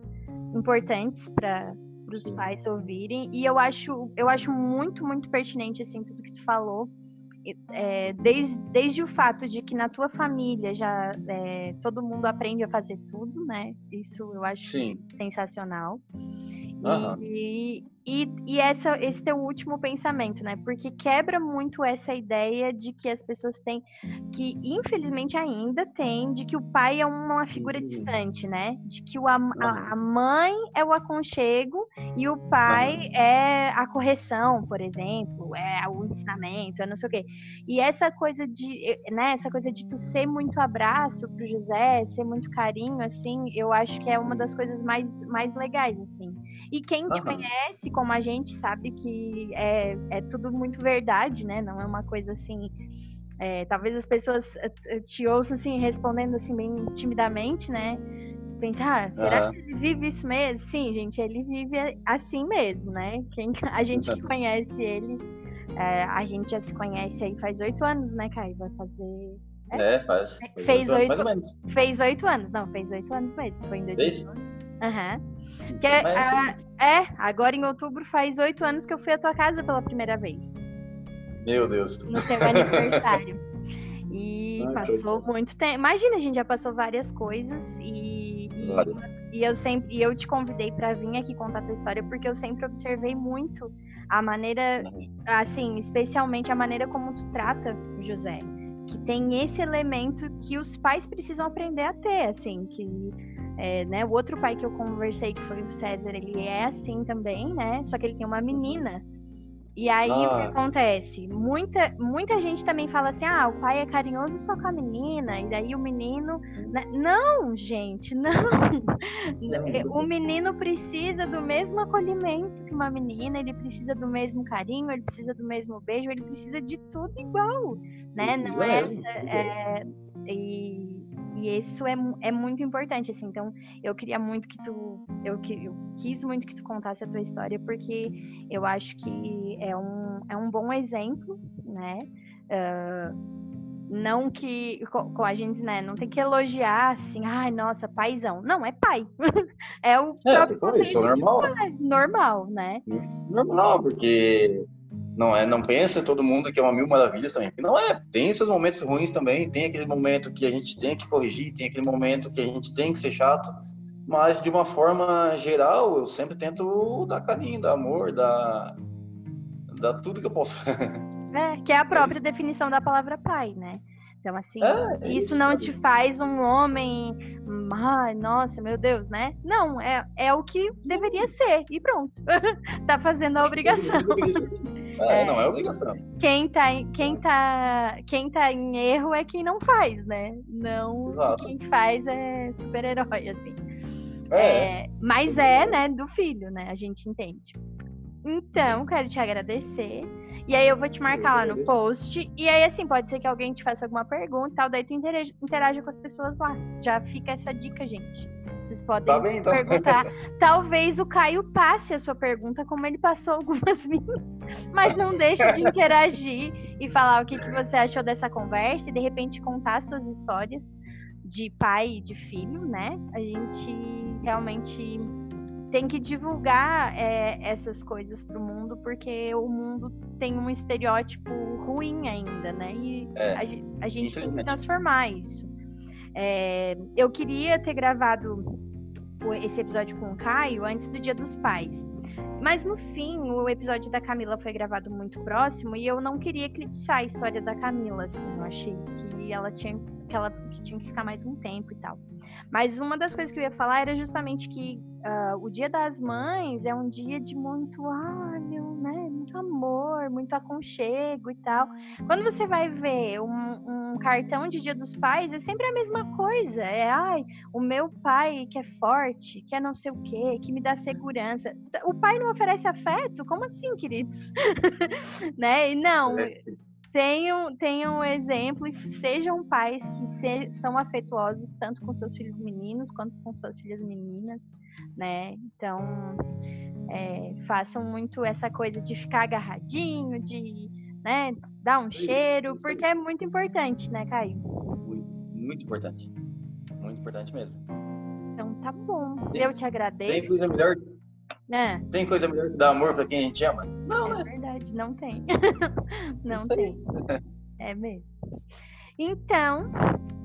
importantes 0.55 1.29
para 1.31 1.75
para 2.12 2.16
os 2.16 2.31
pais 2.31 2.66
ouvirem. 2.66 3.31
E 3.33 3.44
eu 3.44 3.59
acho, 3.59 4.11
eu 4.16 4.29
acho 4.29 4.51
muito, 4.51 5.07
muito 5.07 5.31
pertinente 5.31 5.83
assim 5.83 6.05
tudo 6.05 6.22
que 6.22 6.33
tu 6.33 6.44
falou. 6.44 6.88
É, 7.72 8.12
desde, 8.12 8.61
desde 8.70 9.03
o 9.03 9.09
fato 9.09 9.48
de 9.48 9.62
que 9.62 9.75
na 9.75 9.88
tua 9.88 10.09
família 10.09 10.72
já 10.75 11.12
é, 11.27 11.75
todo 11.83 12.01
mundo 12.01 12.27
aprende 12.27 12.62
a 12.62 12.68
fazer 12.68 12.96
tudo, 13.09 13.44
né? 13.46 13.75
Isso 13.90 14.22
eu 14.33 14.44
acho 14.44 14.64
Sim. 14.64 15.01
sensacional. 15.16 16.01
Uhum. 16.14 17.20
E, 17.20 17.85
e, 18.05 18.29
e 18.47 18.59
essa, 18.59 18.99
esse 19.03 19.23
teu 19.23 19.37
último 19.37 19.79
pensamento, 19.79 20.43
né? 20.43 20.57
Porque 20.57 20.91
quebra 20.91 21.38
muito 21.38 21.85
essa 21.85 22.12
ideia 22.12 22.73
de 22.73 22.93
que 22.93 23.09
as 23.09 23.23
pessoas 23.23 23.61
têm, 23.61 23.83
que 24.33 24.59
infelizmente 24.62 25.37
ainda 25.37 25.87
tem, 25.87 26.33
de 26.33 26.45
que 26.45 26.57
o 26.57 26.62
pai 26.62 27.01
é 27.01 27.07
uma 27.07 27.47
figura 27.47 27.81
distante, 27.81 28.49
né? 28.49 28.77
De 28.85 29.03
que 29.03 29.19
o, 29.19 29.29
a, 29.29 29.37
a, 29.37 29.97
mãe 29.97 30.53
é 30.75 30.85
o 30.85 30.93
aconchego 30.93 31.87
e 32.17 32.29
o 32.29 32.37
pai 32.49 33.11
é 33.15 33.69
a 33.71 33.87
correção, 33.87 34.67
por 34.67 34.81
exemplo, 34.81 35.55
é 35.55 35.88
o 35.88 36.05
ensinamento, 36.05 36.83
é 36.83 36.87
não 36.87 36.97
sei 36.97 37.07
o 37.07 37.11
quê. 37.11 37.25
E 37.69 37.79
essa 37.79 38.11
coisa 38.11 38.47
de, 38.47 38.99
né? 39.12 39.33
Essa 39.33 39.51
coisa 39.51 39.71
de 39.71 39.87
tu 39.88 39.97
ser 39.97 40.27
muito 40.27 40.59
abraço 40.59 41.29
pro 41.29 41.47
José, 41.47 42.05
ser 42.07 42.25
muito 42.25 42.51
carinho, 42.51 43.01
assim, 43.01 43.45
eu 43.55 43.73
acho 43.73 44.01
que 44.01 44.11
é 44.11 44.19
uma 44.19 44.35
das 44.35 44.55
coisas 44.55 44.83
mais, 44.83 45.09
mais 45.27 45.55
legais, 45.55 45.99
assim. 46.01 46.35
E 46.73 46.81
quem 46.81 47.09
te 47.09 47.19
uhum. 47.19 47.25
conhece 47.25 47.91
como 47.92 48.12
a 48.12 48.20
gente 48.20 48.55
sabe 48.57 48.90
que 48.90 49.50
é, 49.55 49.96
é 50.11 50.20
tudo 50.22 50.50
muito 50.50 50.81
verdade, 50.81 51.46
né? 51.46 51.62
Não 51.62 51.81
é 51.81 51.87
uma 51.87 52.02
coisa 52.02 52.33
assim. 52.33 52.70
É, 53.38 53.64
talvez 53.64 53.96
as 53.96 54.07
pessoas 54.07 54.55
eh, 54.57 54.70
eh, 54.87 55.00
te 55.00 55.26
ouçam 55.26 55.57
assim, 55.57 55.78
respondendo 55.78 56.37
assim, 56.37 56.55
bem 56.55 56.87
timidamente, 56.94 57.70
né? 57.70 57.98
Pensar, 58.61 59.09
ah, 59.09 59.11
será 59.11 59.46
uhum. 59.46 59.50
que 59.50 59.59
ele 59.59 59.74
vive 59.74 60.07
isso 60.09 60.26
mesmo? 60.26 60.66
Sim, 60.68 60.92
gente, 60.92 61.20
ele 61.20 61.42
vive 61.42 61.76
assim 62.07 62.46
mesmo, 62.46 62.92
né? 62.92 63.24
Quem, 63.33 63.52
a 63.72 63.83
gente 63.83 64.12
que 64.12 64.22
conhece 64.22 64.81
ele, 64.81 65.18
é, 65.76 66.05
a 66.05 66.24
gente 66.24 66.50
já 66.50 66.61
se 66.61 66.72
conhece 66.72 67.24
aí 67.24 67.37
faz 67.40 67.61
oito 67.61 67.85
anos, 67.85 68.14
né, 68.14 68.28
Caio? 68.28 68.55
Vai 68.57 68.70
fazer. 68.70 69.37
É, 69.72 69.94
é 69.94 69.98
faz. 69.98 70.38
Fez 70.64 70.90
oito, 70.90 71.24
menos. 71.24 71.59
Fez 71.68 72.00
oito 72.00 72.26
anos, 72.26 72.52
não, 72.52 72.66
fez 72.68 72.92
oito 72.92 73.12
anos 73.12 73.35
mesmo. 73.35 73.66
Foi 73.66 73.78
em 73.78 73.87
2011. 73.87 74.40
Aham. 74.81 75.16
Uhum. 75.16 75.41
Que 75.81 75.87
é, 75.87 76.01
a, 76.01 76.57
é, 76.81 77.07
agora 77.19 77.57
em 77.57 77.65
outubro 77.65 78.05
faz 78.05 78.38
oito 78.38 78.65
anos 78.65 78.87
que 78.87 78.93
eu 78.93 78.99
fui 78.99 79.12
à 79.12 79.19
tua 79.19 79.35
casa 79.35 79.62
pela 79.62 79.83
primeira 79.83 80.17
vez. 80.17 80.55
Meu 81.45 81.67
Deus. 81.69 82.09
No 82.09 82.21
teu 82.23 82.37
aniversário. 82.43 83.41
E 84.15 84.62
ah, 84.67 84.73
passou 84.73 85.23
muito 85.23 85.57
tempo. 85.57 85.75
Imagina, 85.77 86.17
a 86.17 86.19
gente 86.19 86.35
já 86.35 86.45
passou 86.45 86.75
várias 86.75 87.11
coisas 87.11 87.79
e, 87.81 88.51
várias. 88.69 89.11
e, 89.33 89.43
eu 89.43 89.55
sempre 89.55 89.97
e 89.97 90.03
eu 90.03 90.15
te 90.15 90.27
convidei 90.27 90.71
para 90.71 90.93
vir 90.93 91.17
aqui 91.17 91.35
contar 91.35 91.61
a 91.61 91.62
tua 91.62 91.73
história 91.73 92.03
porque 92.03 92.29
eu 92.29 92.35
sempre 92.35 92.67
observei 92.67 93.15
muito 93.15 93.73
a 94.11 94.21
maneira, 94.21 94.83
uhum. 94.85 95.09
assim, 95.27 95.79
especialmente 95.79 96.53
a 96.53 96.55
maneira 96.55 96.87
como 96.87 97.15
tu 97.15 97.25
trata 97.33 97.75
o 97.99 98.03
José, 98.03 98.41
que 98.87 98.99
tem 98.99 99.43
esse 99.43 99.62
elemento 99.62 100.29
que 100.43 100.59
os 100.59 100.77
pais 100.77 101.07
precisam 101.07 101.47
aprender 101.47 101.85
a 101.85 101.95
ter, 101.95 102.29
assim, 102.29 102.67
que 102.67 103.11
é, 103.59 103.85
né, 103.85 104.05
o 104.05 104.11
outro 104.11 104.37
pai 104.41 104.57
que 104.57 104.65
eu 104.65 104.71
conversei, 104.73 105.33
que 105.35 105.43
foi 105.43 105.62
o 105.62 105.71
César, 105.71 106.11
ele 106.11 106.41
é 106.41 106.65
assim 106.65 107.05
também, 107.05 107.53
né? 107.55 107.83
Só 107.85 107.99
que 107.99 108.07
ele 108.07 108.15
tem 108.15 108.27
uma 108.27 108.41
menina. 108.41 109.03
E 109.75 109.88
aí 109.88 110.11
ah. 110.11 110.15
o 110.15 110.29
que 110.29 110.43
ah. 110.43 110.49
acontece? 110.49 111.27
Muita, 111.29 111.95
muita 111.99 112.41
gente 112.41 112.65
também 112.65 112.88
fala 112.88 113.09
assim: 113.09 113.25
ah, 113.25 113.49
o 113.49 113.59
pai 113.61 113.81
é 113.81 113.87
carinhoso 113.87 114.37
só 114.38 114.55
com 114.55 114.69
a 114.69 114.73
menina, 114.73 115.41
e 115.41 115.49
daí 115.49 115.75
o 115.75 115.79
menino. 115.79 116.38
Né? 116.69 116.85
Não, 116.93 117.57
gente, 117.57 118.15
não. 118.15 118.31
O 119.91 120.03
menino 120.03 120.55
precisa 120.55 121.27
do 121.27 121.41
mesmo 121.41 121.81
acolhimento 121.81 122.62
que 122.65 122.75
uma 122.75 122.91
menina, 122.91 123.38
ele 123.38 123.55
precisa 123.55 123.95
do 123.95 124.07
mesmo 124.07 124.45
carinho, 124.45 124.91
ele 124.91 125.03
precisa 125.03 125.33
do 125.33 125.45
mesmo 125.45 125.81
beijo, 125.81 126.11
ele 126.11 126.23
precisa 126.23 126.61
de 126.61 126.77
tudo 126.91 127.19
igual, 127.19 127.77
né? 128.15 128.27
Precisa 128.27 128.49
não 128.51 128.62
é, 128.62 128.83
é, 129.27 129.87
e 130.27 131.03
e 131.42 131.59
isso 131.59 131.87
é, 131.87 131.94
é 132.20 132.31
muito 132.31 132.62
importante, 132.62 133.11
assim. 133.11 133.26
Então, 133.26 133.52
eu 133.83 133.94
queria 133.94 134.18
muito 134.18 134.48
que 134.48 134.62
tu. 134.62 135.05
Eu, 135.24 135.40
eu 135.50 135.74
quis 135.98 136.22
muito 136.24 136.46
que 136.46 136.55
tu 136.55 136.62
contasse 136.62 137.02
a 137.05 137.07
tua 137.07 137.20
história, 137.20 137.59
porque 137.59 138.11
eu 138.50 138.64
acho 138.64 138.96
que 138.96 139.57
é 139.61 139.76
um, 139.76 140.20
é 140.28 140.37
um 140.37 140.50
bom 140.50 140.72
exemplo, 140.72 141.38
né? 141.64 142.07
Uh, 142.44 143.42
não 143.92 144.31
que 144.31 144.83
com 144.90 145.22
a 145.22 145.35
gente, 145.35 145.62
né, 145.62 145.83
não 145.83 145.94
tem 145.94 146.09
que 146.09 146.18
elogiar 146.18 146.92
assim, 146.92 147.26
ai, 147.26 147.50
nossa, 147.50 147.87
paizão. 147.87 148.40
Não, 148.40 148.64
é 148.64 148.72
pai. 148.72 149.07
é 149.83 150.00
o 150.00 150.16
é, 150.26 150.46
próprio 150.57 150.83
isso 150.83 150.98
é 150.98 151.02
normal. 151.02 151.42
normal, 151.78 152.46
né? 152.46 152.83
Normal, 153.29 153.83
porque 153.83 154.64
não 155.17 155.37
é, 155.37 155.44
não 155.44 155.60
pensa 155.60 156.04
todo 156.04 156.23
mundo 156.23 156.52
que 156.52 156.58
é 156.58 156.63
uma 156.63 156.73
mil 156.73 156.88
maravilhas 156.88 157.33
também. 157.33 157.52
Não 157.58 157.79
é, 157.79 158.00
tem 158.10 158.33
seus 158.33 158.48
momentos 158.48 158.81
ruins 158.81 159.10
também, 159.10 159.50
tem 159.50 159.67
aquele 159.67 159.87
momento 159.87 160.33
que 160.33 160.46
a 160.46 160.50
gente 160.50 160.79
tem 160.79 160.96
que 160.96 161.06
corrigir, 161.06 161.54
tem 161.54 161.67
aquele 161.69 161.85
momento 161.85 162.31
que 162.31 162.40
a 162.40 162.46
gente 162.46 162.75
tem 162.75 162.92
que 162.92 162.98
ser 162.98 163.13
chato, 163.13 163.50
mas 164.06 164.42
de 164.42 164.48
uma 164.48 164.65
forma 164.65 165.37
geral, 165.37 165.98
eu 165.98 166.06
sempre 166.06 166.35
tento 166.35 167.06
dar 167.06 167.21
carinho, 167.21 167.60
dar 167.60 167.73
amor, 167.73 168.13
dar, 168.13 168.75
dar 169.81 169.94
tudo 170.00 170.21
que 170.21 170.27
eu 170.27 170.31
posso. 170.31 170.56
É, 171.35 171.56
que 171.63 171.73
é 171.73 171.79
a 171.79 171.85
própria 171.87 172.19
é 172.19 172.21
definição 172.21 172.69
da 172.69 172.79
palavra 172.79 173.17
pai, 173.17 173.54
né? 173.56 173.81
Então, 174.21 174.37
assim, 174.37 174.63
é, 174.63 174.69
é 175.00 175.08
isso, 175.08 175.25
isso, 175.25 175.38
não 175.38 175.56
te 175.56 175.73
faz 175.73 176.21
um 176.21 176.40
homem. 176.42 177.40
Ai, 177.73 178.15
nossa, 178.15 178.60
meu 178.60 178.77
Deus, 178.77 179.08
né? 179.08 179.35
Não, 179.42 179.81
é, 179.81 180.06
é 180.15 180.35
o 180.35 180.42
que 180.44 180.71
deveria 180.85 181.27
ser, 181.27 181.65
e 181.71 181.81
pronto. 181.81 182.13
tá 182.87 182.98
fazendo 182.98 183.38
a 183.38 183.46
obrigação. 183.46 183.98
É, 185.05 185.23
é, 185.23 185.25
não 185.25 185.40
é 185.40 185.46
obrigação. 185.46 185.94
Quem 186.19 186.48
tá, 186.48 186.69
quem, 186.92 187.17
tá, 187.17 187.98
quem 188.07 188.31
tá 188.31 188.53
em 188.53 188.77
erro 188.77 189.15
é 189.15 189.25
quem 189.25 189.42
não 189.42 189.61
faz, 189.61 190.05
né? 190.07 190.37
Não 190.48 191.09
Exato. 191.09 191.46
quem 191.46 191.59
faz 191.69 192.07
é 192.07 192.53
super-herói, 192.53 193.29
assim. 193.29 193.55
É, 194.31 194.37
é 194.37 194.90
mas 195.00 195.37
é, 195.37 195.67
né, 195.67 195.88
do 195.88 196.07
filho, 196.09 196.50
né? 196.50 196.69
A 196.71 196.75
gente 196.75 197.09
entende. 197.09 197.55
Então, 198.25 198.87
quero 198.87 199.09
te 199.09 199.19
agradecer. 199.19 200.05
E 200.47 200.57
aí 200.57 200.67
eu 200.67 200.77
vou 200.77 200.88
te 200.88 201.01
marcar 201.01 201.37
lá 201.37 201.55
no 201.55 201.65
post. 201.65 202.31
E 202.37 202.49
aí, 202.49 202.65
assim, 202.65 202.87
pode 202.87 203.09
ser 203.09 203.21
que 203.21 203.27
alguém 203.27 203.53
te 203.53 203.63
faça 203.63 203.85
alguma 203.85 204.05
pergunta 204.05 204.53
e 204.53 204.57
tal. 204.57 204.71
Daí 204.71 204.85
tu 204.85 204.93
interage, 204.93 205.35
interaja 205.43 205.83
com 205.83 205.88
as 205.88 205.99
pessoas 205.99 206.37
lá. 206.38 206.57
Já 206.81 207.01
fica 207.01 207.33
essa 207.33 207.53
dica, 207.53 207.87
gente. 207.87 208.29
Vocês 208.63 208.83
podem 208.83 209.07
tá 209.07 209.21
bem, 209.21 209.38
então. 209.38 209.53
perguntar. 209.53 210.05
Talvez 210.38 210.99
o 210.99 211.07
Caio 211.07 211.45
passe 211.53 211.95
a 211.95 211.99
sua 211.99 212.15
pergunta, 212.15 212.65
como 212.65 212.87
ele 212.87 212.99
passou 212.99 213.35
algumas 213.35 213.85
minhas. 213.87 214.23
Mas 214.73 214.97
não 214.97 215.11
deixe 215.11 215.51
de 215.53 215.63
interagir 215.63 216.53
e 216.81 216.88
falar 216.90 217.23
o 217.23 217.27
que, 217.27 217.38
que 217.38 217.51
você 217.51 217.77
achou 217.77 218.03
dessa 218.03 218.29
conversa 218.29 218.90
e 218.90 218.93
de 218.93 219.01
repente 219.01 219.40
contar 219.40 219.83
suas 219.83 220.05
histórias 220.07 220.75
de 221.25 221.51
pai 221.59 221.97
e 221.97 222.01
de 222.01 222.15
filho, 222.15 222.67
né? 222.67 222.99
A 223.15 223.21
gente 223.21 223.75
realmente 224.23 225.01
tem 225.73 225.88
que 225.88 225.98
divulgar 225.98 226.94
é, 226.96 227.38
essas 227.42 227.83
coisas 227.83 228.23
para 228.23 228.38
o 228.38 228.42
mundo, 228.42 228.77
porque 228.77 229.35
o 229.35 229.48
mundo 229.48 229.90
tem 230.18 230.38
um 230.38 230.50
estereótipo 230.50 231.31
ruim 231.64 232.08
ainda, 232.08 232.52
né? 232.52 232.75
E 232.75 233.08
é, 233.16 233.33
a, 233.33 233.87
a, 233.87 233.88
gente 233.88 234.14
tem 234.14 234.31
que 234.31 234.44
transformar 234.44 235.08
isso. 235.08 235.50
É, 236.14 236.77
eu 236.94 237.10
queria 237.10 237.58
ter 237.58 237.73
gravado 237.73 238.44
esse 239.42 239.62
episódio 239.62 239.96
com 239.96 240.12
o 240.12 240.16
Caio 240.16 240.62
antes 240.64 240.88
do 240.88 241.00
Dia 241.00 241.14
dos 241.14 241.35
Pais. 241.37 241.87
Mas 242.42 242.64
no 242.66 242.77
fim, 242.77 243.18
o 243.31 243.48
episódio 243.48 243.90
da 243.90 244.00
Camila 244.00 244.37
foi 244.37 244.52
gravado 244.52 244.90
muito 244.90 245.18
próximo 245.20 245.75
e 245.75 245.87
eu 245.87 246.00
não 246.02 246.18
queria 246.18 246.46
eclipsar 246.46 246.98
a 246.98 247.04
história 247.04 247.40
da 247.40 247.54
Camila, 247.54 248.04
assim. 248.04 248.29
Eu 248.37 248.42
achei 248.42 248.77
que 249.16 249.33
ela 249.33 249.50
tinha 249.50 249.79
que 250.13 250.17
ela 250.17 250.31
que 250.31 250.63
tinha 250.63 250.79
que 250.79 250.87
ficar 250.87 251.02
mais 251.02 251.25
um 251.25 251.35
tempo 251.37 251.73
e 251.73 251.77
tal. 251.77 251.98
Mas 252.50 252.79
uma 252.79 252.98
das 252.98 253.15
coisas 253.15 253.33
que 253.33 253.38
eu 253.38 253.44
ia 253.44 253.50
falar 253.50 253.81
era 253.81 253.96
justamente 253.96 254.46
que 254.46 254.79
uh, 255.00 255.42
o 255.42 255.48
Dia 255.48 255.71
das 255.71 256.02
Mães 256.02 256.67
é 256.67 256.75
um 256.75 256.87
dia 256.87 257.19
de 257.19 257.35
muito, 257.35 257.87
ah, 257.87 258.38
né, 258.38 259.08
muito 259.10 259.37
amor, 259.38 260.10
muito 260.10 260.35
aconchego 260.35 261.31
e 261.31 261.35
tal. 261.37 261.67
Quando 262.06 262.23
você 262.25 262.46
vai 262.46 262.69
ver 262.69 263.23
um, 263.23 263.94
um 263.94 263.98
cartão 263.98 264.48
de 264.48 264.60
Dia 264.60 264.75
dos 264.75 264.94
Pais, 264.94 265.33
é 265.33 265.40
sempre 265.40 265.65
a 265.65 265.73
mesma 265.73 266.04
coisa. 266.15 266.63
É, 266.63 266.90
ai, 266.90 267.25
o 267.50 267.60
meu 267.60 267.88
pai 267.88 268.46
que 268.50 268.58
é 268.58 268.65
forte, 268.79 269.40
que 269.42 269.54
é 269.54 269.60
não 269.60 269.73
sei 269.73 269.92
o 269.92 270.02
quê, 270.02 270.38
que 270.42 270.52
me 270.52 270.60
dá 270.60 270.77
segurança. 270.77 271.56
O 271.87 271.94
pai 271.94 272.19
não 272.19 272.31
oferece 272.31 272.69
afeto? 272.69 273.25
Como 273.25 273.46
assim, 273.46 273.75
queridos? 273.77 274.31
né? 275.38 275.73
E 275.73 275.75
não 275.75 276.17
tenham, 276.93 277.57
tenham 277.57 277.99
um 277.99 278.05
exemplo 278.05 278.67
e 278.69 278.75
sejam 279.01 279.45
pais 279.45 279.83
que 279.83 280.07
se, 280.19 280.53
são 280.61 280.77
afetuosos 280.77 281.55
tanto 281.57 281.81
com 281.81 281.93
seus 281.95 282.17
filhos 282.17 282.38
meninos 282.38 282.90
quanto 282.90 283.17
com 283.23 283.33
suas 283.35 283.61
filhas 283.61 283.81
meninas, 283.81 284.40
né? 284.97 285.33
Então, 285.33 285.81
é, 286.90 287.35
façam 287.47 287.83
muito 287.85 288.25
essa 288.25 288.51
coisa 288.51 288.81
de 288.81 288.95
ficar 288.95 289.23
agarradinho, 289.23 290.23
de 290.23 290.71
né, 291.03 291.33
dar 291.63 291.81
um 291.81 291.90
cheiro, 291.90 292.57
porque 292.63 292.85
é 292.85 292.95
muito 292.95 293.25
importante, 293.25 293.90
né, 293.90 294.07
Caio? 294.07 294.37
Muito, 294.37 295.07
muito 295.35 295.65
importante. 295.65 296.13
Muito 296.81 297.01
importante 297.01 297.33
mesmo. 297.33 297.57
Então 298.35 298.55
tá 298.57 298.73
bom. 298.73 299.17
Eu 299.35 299.53
te 299.53 299.65
agradeço. 299.65 300.13
Tem 300.13 300.29
coisa 300.29 300.49
melhor 300.49 300.77
é. 301.51 301.79
Tem 301.90 302.07
coisa 302.07 302.29
melhor 302.29 302.51
que 302.51 302.57
dar 302.57 302.71
amor 302.71 302.95
para 302.95 303.07
quem 303.07 303.19
a 303.19 303.23
gente 303.23 303.45
ama? 303.45 303.65
Não, 303.65 304.09
né? 304.09 304.21
Verdade, 304.63 304.75
não 304.75 304.94
tem. 304.94 305.25
não 306.25 306.37
Isso 306.37 306.48
tem. 306.48 306.77
É 307.58 307.75
mesmo. 307.75 308.04
Então, 308.98 309.71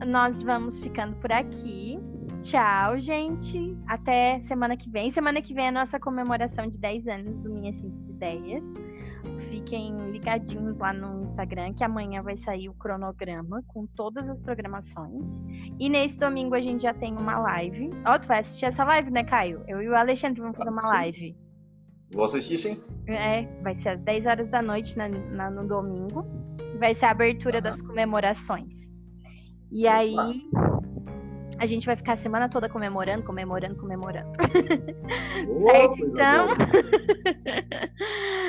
nós 0.06 0.44
vamos 0.44 0.80
ficando 0.80 1.16
por 1.18 1.32
aqui. 1.32 1.98
Tchau, 2.42 3.00
gente. 3.00 3.76
Até 3.88 4.40
semana 4.42 4.78
que 4.78 4.90
vem. 4.90 5.10
Semana 5.10 5.42
que 5.42 5.54
vem 5.54 5.66
é 5.66 5.70
a 5.70 5.72
nossa 5.72 6.00
comemoração 6.00 6.68
de 6.68 6.78
10 6.78 7.08
anos 7.08 7.38
do 7.38 7.50
Minhas 7.50 7.78
Simples 7.78 8.10
Ideias. 8.10 8.64
Fiquem 9.50 10.12
ligadinhos 10.12 10.78
lá 10.78 10.94
no 10.94 11.24
Instagram, 11.24 11.74
que 11.74 11.84
amanhã 11.84 12.22
vai 12.22 12.38
sair 12.38 12.70
o 12.70 12.74
cronograma 12.74 13.64
com 13.68 13.86
todas 13.88 14.30
as 14.30 14.40
programações. 14.40 15.24
E 15.80 15.90
nesse 15.90 16.18
domingo 16.18 16.56
a 16.56 16.62
gente 16.62 16.84
já 16.84 16.94
tem 16.94 17.14
uma 17.16 17.40
live. 17.40 17.90
Ó, 18.06 18.16
oh, 18.16 18.20
tu 18.20 18.28
vai 18.28 18.40
assistir 18.40 18.66
essa 18.66 18.84
live, 18.84 19.12
né, 19.12 19.24
Caio? 19.24 19.64
Eu 19.68 19.82
e 19.82 19.90
o 19.90 19.96
Alexandre 19.96 20.42
vamos 20.42 20.58
fazer 20.58 20.70
uma 20.70 20.82
sim. 20.82 20.96
live. 20.96 21.47
Vou 22.12 22.24
assistir 22.24 22.58
sim. 22.58 22.76
É, 23.08 23.44
vai 23.62 23.76
ser 23.80 23.90
às 23.90 24.00
10 24.02 24.26
horas 24.26 24.50
da 24.50 24.62
noite 24.62 24.98
na, 24.98 25.10
na 25.10 25.50
no 25.50 25.68
domingo. 25.68 26.26
Vai 26.80 26.96
ser 26.96 27.06
a 27.06 27.12
abertura 27.12 27.58
uhum. 27.58 27.64
das 27.64 27.82
comemorações. 27.82 28.88
E 29.72 29.88
aí, 29.88 30.16
a 31.60 31.66
gente 31.66 31.86
vai 31.86 31.96
ficar 31.96 32.14
a 32.14 32.18
semana 32.18 32.48
toda 32.50 32.70
comemorando, 32.70 33.24
comemorando, 33.24 33.76
comemorando. 33.76 34.30
Certo? 35.68 36.06
Então... 36.06 36.48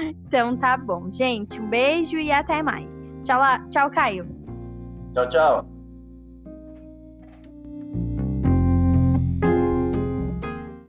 então 0.26 0.56
tá 0.59 0.76
bom, 0.76 1.11
gente. 1.12 1.61
Um 1.61 1.68
beijo 1.68 2.16
e 2.16 2.30
até 2.30 2.62
mais. 2.62 3.20
Tchau, 3.24 3.40
tchau, 3.70 3.90
Caio. 3.90 4.26
Tchau, 5.12 5.28
tchau. 5.28 5.78